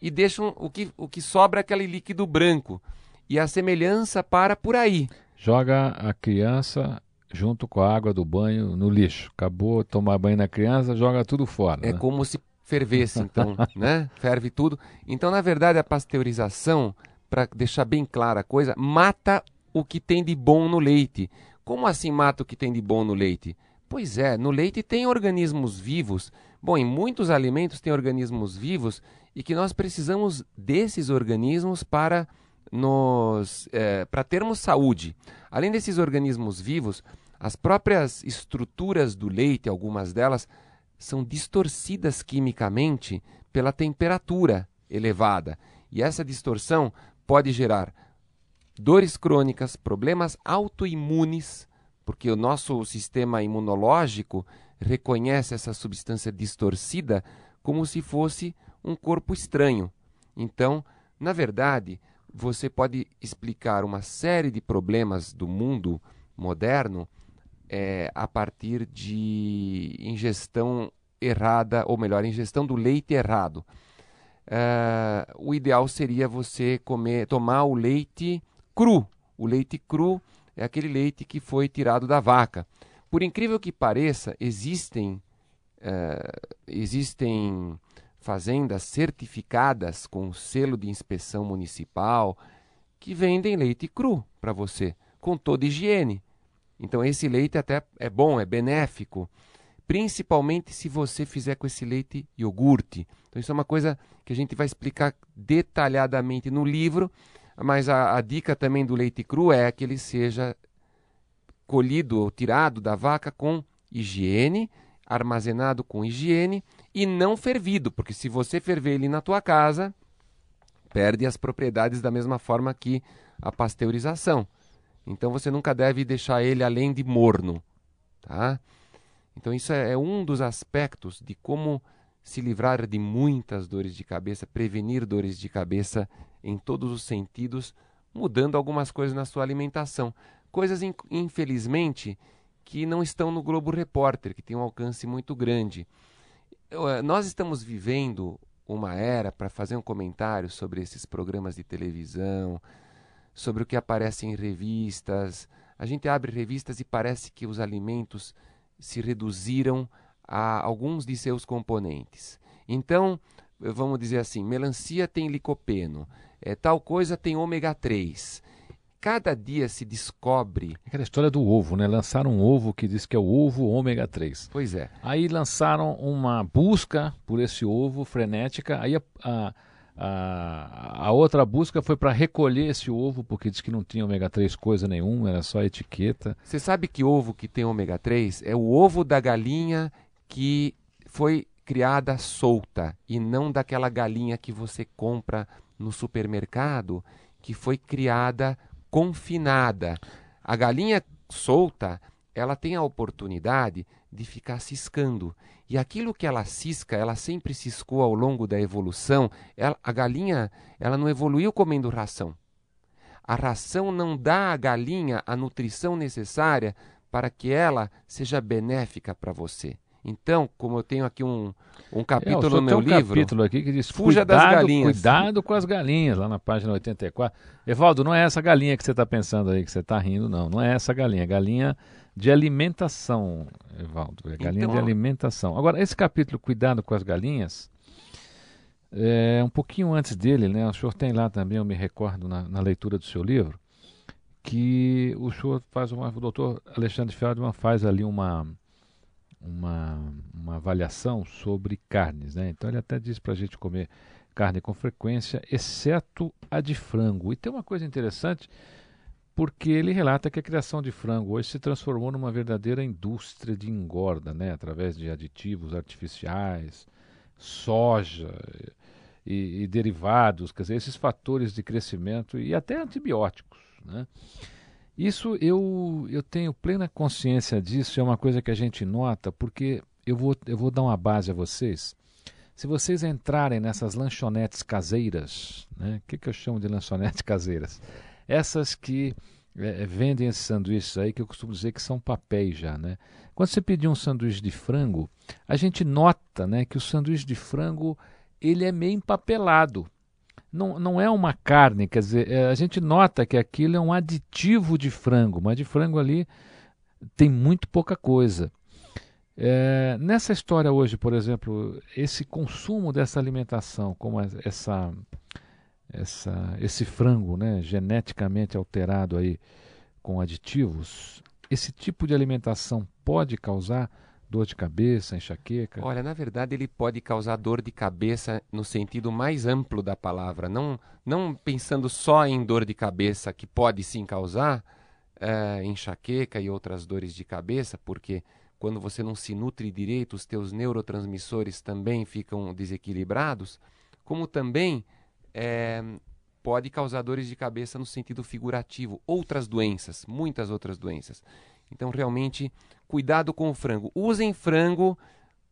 e 0.00 0.10
deixam 0.10 0.52
o 0.56 0.68
que, 0.68 0.90
o 0.96 1.08
que 1.08 1.20
sobra 1.20 1.60
é 1.60 1.62
aquele 1.62 1.86
líquido 1.86 2.26
branco. 2.26 2.82
E 3.28 3.38
a 3.38 3.46
semelhança 3.46 4.22
para 4.22 4.56
por 4.56 4.74
aí 4.74 5.08
joga 5.42 5.88
a 5.88 6.14
criança 6.14 7.02
junto 7.32 7.66
com 7.66 7.80
a 7.80 7.92
água 7.92 8.14
do 8.14 8.24
banho 8.24 8.76
no 8.76 8.88
lixo. 8.88 9.28
Acabou 9.36 9.82
tomar 9.82 10.16
banho 10.16 10.36
na 10.36 10.46
criança, 10.46 10.94
joga 10.94 11.24
tudo 11.24 11.46
fora. 11.46 11.84
É 11.84 11.92
né? 11.92 11.98
como 11.98 12.24
se 12.24 12.38
fervesse, 12.62 13.20
então, 13.20 13.56
né? 13.74 14.08
Ferve 14.20 14.50
tudo. 14.50 14.78
Então, 15.04 15.32
na 15.32 15.40
verdade, 15.40 15.80
a 15.80 15.84
pasteurização, 15.84 16.94
para 17.28 17.48
deixar 17.56 17.84
bem 17.84 18.04
clara 18.04 18.40
a 18.40 18.44
coisa, 18.44 18.72
mata 18.78 19.42
o 19.74 19.84
que 19.84 19.98
tem 19.98 20.22
de 20.22 20.36
bom 20.36 20.68
no 20.68 20.78
leite. 20.78 21.28
Como 21.64 21.88
assim 21.88 22.12
mata 22.12 22.44
o 22.44 22.46
que 22.46 22.54
tem 22.54 22.72
de 22.72 22.80
bom 22.80 23.02
no 23.02 23.14
leite? 23.14 23.56
Pois 23.88 24.18
é, 24.18 24.36
no 24.36 24.52
leite 24.52 24.80
tem 24.80 25.08
organismos 25.08 25.76
vivos. 25.80 26.30
Bom, 26.62 26.78
em 26.78 26.84
muitos 26.84 27.30
alimentos 27.30 27.80
tem 27.80 27.92
organismos 27.92 28.56
vivos 28.56 29.02
e 29.34 29.42
que 29.42 29.56
nós 29.56 29.72
precisamos 29.72 30.44
desses 30.56 31.10
organismos 31.10 31.82
para 31.82 32.28
nos 32.72 33.68
é, 33.70 34.06
para 34.06 34.24
termos 34.24 34.58
saúde. 34.58 35.14
Além 35.50 35.70
desses 35.70 35.98
organismos 35.98 36.58
vivos, 36.58 37.04
as 37.38 37.54
próprias 37.54 38.24
estruturas 38.24 39.14
do 39.14 39.28
leite, 39.28 39.68
algumas 39.68 40.14
delas, 40.14 40.48
são 40.98 41.22
distorcidas 41.22 42.22
quimicamente 42.22 43.22
pela 43.52 43.72
temperatura 43.72 44.66
elevada. 44.88 45.58
E 45.90 46.02
essa 46.02 46.24
distorção 46.24 46.92
pode 47.26 47.52
gerar 47.52 47.92
dores 48.78 49.16
crônicas, 49.16 49.76
problemas 49.76 50.36
autoimunes, 50.44 51.68
porque 52.04 52.30
o 52.30 52.36
nosso 52.36 52.84
sistema 52.84 53.42
imunológico 53.42 54.46
reconhece 54.80 55.54
essa 55.54 55.74
substância 55.74 56.32
distorcida 56.32 57.22
como 57.62 57.84
se 57.84 58.00
fosse 58.00 58.54
um 58.82 58.96
corpo 58.96 59.34
estranho. 59.34 59.92
Então, 60.36 60.84
na 61.20 61.32
verdade, 61.32 62.00
você 62.32 62.68
pode 62.68 63.06
explicar 63.20 63.84
uma 63.84 64.02
série 64.02 64.50
de 64.50 64.60
problemas 64.60 65.32
do 65.32 65.46
mundo 65.46 66.00
moderno 66.36 67.08
é, 67.68 68.10
a 68.14 68.26
partir 68.26 68.86
de 68.86 69.96
ingestão 69.98 70.90
errada, 71.20 71.84
ou 71.86 71.96
melhor, 71.96 72.24
ingestão 72.24 72.66
do 72.66 72.74
leite 72.74 73.14
errado. 73.14 73.64
Uh, 74.46 75.32
o 75.38 75.54
ideal 75.54 75.86
seria 75.86 76.26
você 76.26 76.78
comer, 76.84 77.26
tomar 77.26 77.64
o 77.64 77.74
leite 77.74 78.42
cru. 78.74 79.06
O 79.38 79.46
leite 79.46 79.78
cru 79.78 80.20
é 80.56 80.64
aquele 80.64 80.88
leite 80.88 81.24
que 81.24 81.38
foi 81.38 81.68
tirado 81.68 82.06
da 82.06 82.18
vaca. 82.18 82.66
Por 83.10 83.22
incrível 83.22 83.60
que 83.60 83.70
pareça, 83.70 84.36
existem, 84.40 85.22
uh, 85.78 86.50
existem 86.66 87.78
fazendas 88.22 88.84
certificadas 88.84 90.06
com 90.06 90.32
selo 90.32 90.76
de 90.76 90.88
inspeção 90.88 91.44
municipal 91.44 92.38
que 92.98 93.12
vendem 93.12 93.56
leite 93.56 93.88
cru 93.88 94.24
para 94.40 94.52
você, 94.52 94.94
com 95.20 95.36
toda 95.36 95.66
higiene. 95.66 96.22
Então 96.78 97.04
esse 97.04 97.28
leite 97.28 97.58
até 97.58 97.82
é 97.98 98.08
bom, 98.08 98.40
é 98.40 98.46
benéfico, 98.46 99.28
principalmente 99.86 100.72
se 100.72 100.88
você 100.88 101.26
fizer 101.26 101.56
com 101.56 101.66
esse 101.66 101.84
leite 101.84 102.26
iogurte. 102.38 103.06
Então 103.28 103.40
isso 103.40 103.50
é 103.50 103.54
uma 103.54 103.64
coisa 103.64 103.98
que 104.24 104.32
a 104.32 104.36
gente 104.36 104.54
vai 104.54 104.66
explicar 104.66 105.14
detalhadamente 105.34 106.50
no 106.50 106.64
livro, 106.64 107.10
mas 107.56 107.88
a, 107.88 108.16
a 108.16 108.20
dica 108.20 108.54
também 108.54 108.86
do 108.86 108.94
leite 108.94 109.24
cru 109.24 109.52
é 109.52 109.70
que 109.72 109.82
ele 109.82 109.98
seja 109.98 110.56
colhido 111.66 112.20
ou 112.20 112.30
tirado 112.30 112.80
da 112.80 112.94
vaca 112.94 113.32
com 113.32 113.64
higiene, 113.90 114.70
armazenado 115.06 115.82
com 115.82 116.04
higiene 116.04 116.62
e 116.94 117.06
não 117.06 117.36
fervido, 117.36 117.90
porque 117.90 118.12
se 118.12 118.28
você 118.28 118.60
ferver 118.60 118.94
ele 118.94 119.08
na 119.08 119.20
tua 119.20 119.40
casa, 119.40 119.94
perde 120.92 121.24
as 121.24 121.36
propriedades 121.36 122.00
da 122.00 122.10
mesma 122.10 122.38
forma 122.38 122.72
que 122.74 123.02
a 123.40 123.50
pasteurização. 123.50 124.46
Então 125.06 125.30
você 125.30 125.50
nunca 125.50 125.74
deve 125.74 126.04
deixar 126.04 126.42
ele 126.42 126.62
além 126.62 126.92
de 126.92 127.02
morno, 127.02 127.62
tá? 128.20 128.60
Então 129.36 129.52
isso 129.52 129.72
é, 129.72 129.92
é 129.92 129.96
um 129.96 130.24
dos 130.24 130.40
aspectos 130.40 131.20
de 131.24 131.34
como 131.34 131.82
se 132.22 132.40
livrar 132.40 132.86
de 132.86 132.98
muitas 132.98 133.66
dores 133.66 133.96
de 133.96 134.04
cabeça, 134.04 134.46
prevenir 134.46 135.04
dores 135.04 135.38
de 135.38 135.48
cabeça 135.48 136.08
em 136.44 136.56
todos 136.56 136.92
os 136.92 137.02
sentidos, 137.02 137.74
mudando 138.14 138.56
algumas 138.56 138.90
coisas 138.90 139.14
na 139.14 139.24
sua 139.24 139.42
alimentação. 139.42 140.14
Coisas, 140.52 140.80
infelizmente, 141.10 142.18
que 142.64 142.86
não 142.86 143.02
estão 143.02 143.30
no 143.30 143.42
Globo 143.42 143.70
Repórter, 143.70 144.34
que 144.34 144.42
tem 144.42 144.56
um 144.56 144.60
alcance 144.60 145.06
muito 145.06 145.34
grande. 145.34 145.86
Eh, 146.72 147.02
nós 147.02 147.26
estamos 147.26 147.62
vivendo 147.62 148.40
uma 148.66 148.94
era 148.94 149.30
para 149.30 149.50
fazer 149.50 149.76
um 149.76 149.82
comentário 149.82 150.48
sobre 150.48 150.80
esses 150.80 151.04
programas 151.04 151.54
de 151.54 151.62
televisão, 151.62 152.58
sobre 153.34 153.62
o 153.62 153.66
que 153.66 153.76
aparece 153.76 154.24
em 154.24 154.34
revistas. 154.34 155.46
A 155.78 155.84
gente 155.84 156.08
abre 156.08 156.32
revistas 156.32 156.80
e 156.80 156.84
parece 156.84 157.30
que 157.30 157.46
os 157.46 157.60
alimentos 157.60 158.34
se 158.78 159.02
reduziram 159.02 159.86
a 160.26 160.62
alguns 160.64 161.04
de 161.04 161.14
seus 161.14 161.44
componentes. 161.44 162.40
Então, 162.66 163.20
vamos 163.60 163.98
dizer 163.98 164.16
assim, 164.16 164.42
melancia 164.42 165.06
tem 165.06 165.28
licopeno, 165.28 166.08
é, 166.40 166.54
tal 166.54 166.80
coisa 166.80 167.18
tem 167.18 167.36
ômega 167.36 167.74
3 167.74 168.42
cada 169.02 169.34
dia 169.34 169.68
se 169.68 169.84
descobre. 169.84 170.76
Aquela 170.86 171.02
história 171.02 171.28
do 171.28 171.44
ovo, 171.44 171.76
né? 171.76 171.88
Lançaram 171.88 172.30
um 172.30 172.40
ovo 172.40 172.72
que 172.72 172.86
diz 172.86 173.04
que 173.04 173.16
é 173.16 173.18
o 173.18 173.26
ovo 173.26 173.66
ômega 173.66 174.06
3. 174.06 174.48
Pois 174.52 174.76
é. 174.76 174.88
Aí 175.02 175.26
lançaram 175.26 175.94
uma 175.94 176.44
busca 176.44 177.12
por 177.26 177.40
esse 177.40 177.64
ovo 177.64 178.04
frenética. 178.04 178.80
Aí 178.80 178.94
a, 178.94 179.02
a, 179.24 179.54
a, 179.96 181.06
a 181.08 181.10
outra 181.10 181.44
busca 181.44 181.82
foi 181.82 181.96
para 181.96 182.12
recolher 182.12 182.66
esse 182.66 182.92
ovo, 182.92 183.24
porque 183.24 183.50
diz 183.50 183.60
que 183.60 183.72
não 183.72 183.82
tinha 183.82 184.04
ômega 184.04 184.30
3 184.30 184.54
coisa 184.54 184.86
nenhuma, 184.86 185.30
era 185.30 185.42
só 185.42 185.64
etiqueta. 185.64 186.36
Você 186.44 186.60
sabe 186.60 186.86
que 186.86 187.02
ovo 187.02 187.34
que 187.34 187.48
tem 187.48 187.64
ômega 187.64 187.98
3 187.98 188.44
é 188.44 188.54
o 188.54 188.70
ovo 188.70 189.02
da 189.02 189.18
galinha 189.18 189.92
que 190.28 190.76
foi 191.06 191.48
criada 191.64 192.16
solta 192.18 192.96
e 193.08 193.18
não 193.18 193.50
daquela 193.50 193.88
galinha 193.88 194.38
que 194.38 194.52
você 194.52 194.86
compra 194.96 195.48
no 195.76 195.90
supermercado 195.90 197.04
que 197.40 197.52
foi 197.52 197.76
criada 197.76 198.56
confinada. 198.92 199.96
A 200.44 200.54
galinha 200.54 201.02
solta, 201.30 201.98
ela 202.34 202.54
tem 202.54 202.76
a 202.76 202.82
oportunidade 202.82 203.86
de 204.12 204.22
ficar 204.22 204.60
ciscando. 204.60 205.34
E 205.66 205.78
aquilo 205.78 206.12
que 206.12 206.26
ela 206.26 206.44
cisca, 206.44 206.94
ela 206.94 207.16
sempre 207.16 207.54
ciscou 207.54 208.02
ao 208.02 208.14
longo 208.14 208.46
da 208.46 208.60
evolução. 208.60 209.30
Ela, 209.56 209.78
a 209.82 209.90
galinha, 209.90 210.52
ela 210.78 210.98
não 210.98 211.08
evoluiu 211.08 211.50
comendo 211.50 211.88
ração. 211.88 212.36
A 213.24 213.34
ração 213.34 213.90
não 213.90 214.14
dá 214.14 214.52
à 214.52 214.56
galinha 214.58 215.22
a 215.26 215.34
nutrição 215.34 215.96
necessária 215.96 216.76
para 217.10 217.30
que 217.30 217.50
ela 217.50 217.90
seja 218.06 218.42
benéfica 218.42 219.14
para 219.14 219.32
você. 219.32 219.78
Então, 220.04 220.48
como 220.58 220.78
eu 220.78 220.82
tenho 220.82 221.04
aqui 221.04 221.22
um, 221.22 221.54
um 221.92 222.02
capítulo 222.02 222.56
é, 222.56 222.60
no 222.60 222.62
meu 222.62 222.82
tem 222.82 222.94
um 222.94 222.96
livro. 222.96 223.14
capítulo 223.14 223.42
aqui 223.44 223.62
que 223.62 223.70
diz: 223.70 223.88
Fuja 223.88 224.20
cuidado, 224.20 224.38
das 224.38 224.52
galinhas. 224.52 224.92
Cuidado 224.92 225.42
com 225.42 225.54
as 225.54 225.64
galinhas, 225.64 226.18
lá 226.18 226.28
na 226.28 226.38
página 226.40 226.72
84. 226.72 227.38
Evaldo, 227.66 228.02
não 228.02 228.12
é 228.12 228.24
essa 228.24 228.40
galinha 228.40 228.76
que 228.76 228.82
você 228.82 228.90
está 228.90 229.06
pensando 229.06 229.50
aí, 229.50 229.64
que 229.64 229.70
você 229.70 229.78
está 229.78 229.98
rindo, 229.98 230.28
não. 230.28 230.48
Não 230.48 230.60
é 230.60 230.74
essa 230.74 230.92
galinha. 230.92 231.22
É 231.22 231.26
galinha 231.26 231.76
de 232.16 232.32
alimentação, 232.32 233.46
Evaldo. 233.78 234.32
É 234.32 234.36
galinha 234.36 234.64
então, 234.64 234.74
de 234.74 234.80
alimentação. 234.80 235.56
Agora, 235.56 235.80
esse 235.80 235.96
capítulo, 235.96 236.38
Cuidado 236.38 236.82
com 236.82 236.94
as 236.94 237.04
galinhas, 237.04 237.70
é 238.90 239.40
um 239.44 239.48
pouquinho 239.48 239.94
antes 239.94 240.16
dele, 240.16 240.48
né? 240.48 240.68
O 240.68 240.72
senhor 240.74 240.92
tem 240.94 241.12
lá 241.12 241.30
também, 241.30 241.58
eu 241.58 241.64
me 241.64 241.74
recordo 241.74 242.28
na, 242.28 242.42
na 242.48 242.60
leitura 242.60 242.98
do 242.98 243.04
seu 243.04 243.22
livro, 243.22 243.56
que 244.42 245.14
o 245.16 245.30
senhor 245.30 245.62
faz 245.70 245.92
uma. 245.92 246.08
O 246.08 246.20
doutor 246.20 246.60
Alexandre 246.76 247.14
Feldman 247.14 247.52
faz 247.52 247.84
ali 247.84 248.02
uma 248.02 248.44
uma, 249.42 250.12
uma 250.32 250.56
avaliação 250.56 251.24
sobre 251.24 251.78
carnes. 251.88 252.34
Né? 252.34 252.50
Então 252.50 252.70
ele 252.70 252.78
até 252.78 252.98
diz 252.98 253.18
para 253.18 253.32
a 253.32 253.36
gente 253.36 253.58
comer 253.58 253.88
carne 254.34 254.60
com 254.60 254.72
frequência, 254.72 255.42
exceto 255.50 256.32
a 256.50 256.60
de 256.60 256.74
frango. 256.74 257.32
E 257.32 257.36
tem 257.36 257.52
uma 257.52 257.62
coisa 257.62 257.84
interessante, 257.84 258.48
porque 259.34 259.70
ele 259.70 259.92
relata 259.92 260.30
que 260.30 260.38
a 260.38 260.42
criação 260.42 260.80
de 260.80 260.90
frango 260.90 261.32
hoje 261.32 261.50
se 261.50 261.58
transformou 261.58 262.10
numa 262.10 262.30
verdadeira 262.30 262.82
indústria 262.82 263.56
de 263.56 263.70
engorda, 263.70 264.32
né? 264.32 264.52
através 264.52 264.96
de 264.96 265.10
aditivos 265.10 265.74
artificiais, 265.74 266.86
soja 267.36 268.34
e, 269.26 269.62
e 269.62 269.66
derivados, 269.66 270.52
quer 270.52 270.62
dizer, 270.62 270.76
esses 270.76 270.96
fatores 270.96 271.52
de 271.52 271.62
crescimento 271.62 272.38
e 272.38 272.54
até 272.54 272.80
antibióticos. 272.80 273.60
Né? 273.84 274.06
Isso 274.96 275.36
eu, 275.40 276.06
eu 276.10 276.22
tenho 276.22 276.52
plena 276.52 276.88
consciência 276.88 277.60
disso, 277.60 277.98
é 277.98 278.02
uma 278.02 278.16
coisa 278.16 278.42
que 278.42 278.50
a 278.50 278.54
gente 278.54 278.84
nota, 278.84 279.32
porque 279.32 279.82
eu 280.06 280.16
vou, 280.16 280.36
eu 280.46 280.56
vou 280.56 280.70
dar 280.70 280.82
uma 280.82 280.96
base 280.96 281.30
a 281.30 281.34
vocês. 281.34 281.96
Se 282.54 282.66
vocês 282.66 283.02
entrarem 283.02 283.58
nessas 283.58 283.94
lanchonetes 283.94 284.62
caseiras, 284.62 285.66
né? 285.76 286.00
o 286.04 286.08
que, 286.08 286.18
que 286.18 286.28
eu 286.28 286.32
chamo 286.32 286.60
de 286.60 286.68
lanchonetes 286.68 287.20
caseiras? 287.22 287.80
Essas 288.28 288.74
que 288.74 289.14
é, 289.56 289.86
vendem 289.86 290.28
esses 290.28 290.44
sanduíches 290.44 290.96
aí, 290.98 291.12
que 291.12 291.22
eu 291.22 291.26
costumo 291.26 291.52
dizer 291.52 291.72
que 291.72 291.80
são 291.80 291.98
papéis 291.98 292.56
já. 292.56 292.76
Né? 292.76 292.98
Quando 293.34 293.48
você 293.48 293.62
pedir 293.62 293.88
um 293.88 293.94
sanduíche 293.94 294.42
de 294.42 294.50
frango, 294.50 295.10
a 295.48 295.56
gente 295.56 295.84
nota 295.84 296.46
né, 296.46 296.64
que 296.66 296.76
o 296.76 296.80
sanduíche 296.80 297.24
de 297.24 297.34
frango 297.34 297.98
ele 298.40 298.64
é 298.64 298.72
meio 298.72 298.92
empapelado 298.92 299.86
não, 300.52 300.78
não 300.78 301.00
é 301.00 301.08
uma 301.08 301.32
carne, 301.32 301.88
quer 301.88 302.00
dizer, 302.00 302.30
é, 302.30 302.46
a 302.46 302.54
gente 302.54 302.80
nota 302.80 303.24
que 303.24 303.36
aquilo 303.36 303.76
é 303.76 303.80
um 303.80 303.92
aditivo 303.92 304.76
de 304.76 304.90
frango, 304.90 305.40
mas 305.40 305.56
de 305.56 305.64
frango 305.64 305.98
ali 305.98 306.26
tem 307.16 307.30
muito 307.30 307.66
pouca 307.68 307.96
coisa. 307.96 308.52
É, 309.36 309.96
nessa 309.98 310.32
história 310.32 310.70
hoje, 310.70 310.96
por 310.96 311.14
exemplo, 311.14 311.80
esse 311.96 312.24
consumo 312.24 312.92
dessa 312.92 313.18
alimentação, 313.18 313.94
como 313.98 314.20
essa, 314.20 314.92
essa, 315.90 316.56
esse 316.60 316.84
frango 316.84 317.36
né, 317.36 317.62
geneticamente 317.62 318.56
alterado 318.56 319.16
aí 319.16 319.38
com 320.02 320.20
aditivos, 320.20 321.22
esse 321.50 321.72
tipo 321.72 322.06
de 322.06 322.14
alimentação 322.14 322.86
pode 323.04 323.36
causar 323.36 323.90
dor 324.32 324.46
de 324.46 324.56
cabeça, 324.56 325.14
enxaqueca? 325.14 325.84
Olha, 325.84 326.02
na 326.02 326.14
verdade 326.14 326.54
ele 326.54 326.66
pode 326.66 327.00
causar 327.02 327.36
dor 327.36 327.60
de 327.60 327.70
cabeça 327.70 328.42
no 328.50 328.64
sentido 328.64 329.12
mais 329.12 329.44
amplo 329.44 329.82
da 329.82 329.94
palavra, 329.94 330.48
não, 330.48 330.80
não 331.04 331.34
pensando 331.34 331.86
só 331.88 332.26
em 332.26 332.42
dor 332.42 332.64
de 332.64 332.72
cabeça, 332.72 333.30
que 333.32 333.46
pode 333.46 333.84
sim 333.84 334.06
causar 334.06 334.64
é, 335.20 335.62
enxaqueca 335.62 336.40
e 336.40 336.48
outras 336.48 336.86
dores 336.86 337.14
de 337.14 337.24
cabeça, 337.24 337.76
porque 337.76 338.24
quando 338.58 338.80
você 338.80 339.02
não 339.02 339.14
se 339.14 339.34
nutre 339.34 339.70
direito, 339.70 340.14
os 340.14 340.24
teus 340.24 340.50
neurotransmissores 340.50 341.60
também 341.60 342.06
ficam 342.06 342.54
desequilibrados, 342.54 343.60
como 344.02 344.26
também 344.26 344.82
é, 345.34 345.84
pode 346.42 346.70
causar 346.70 347.02
dores 347.02 347.26
de 347.26 347.36
cabeça 347.36 347.78
no 347.78 347.84
sentido 347.84 348.24
figurativo, 348.24 349.02
outras 349.06 349.46
doenças, 349.46 350.06
muitas 350.06 350.50
outras 350.50 350.78
doenças. 350.78 351.22
Então, 351.70 351.90
realmente, 351.90 352.52
cuidado 352.92 353.32
com 353.32 353.48
o 353.48 353.54
frango. 353.54 353.90
Usem 353.94 354.34
frango 354.34 354.98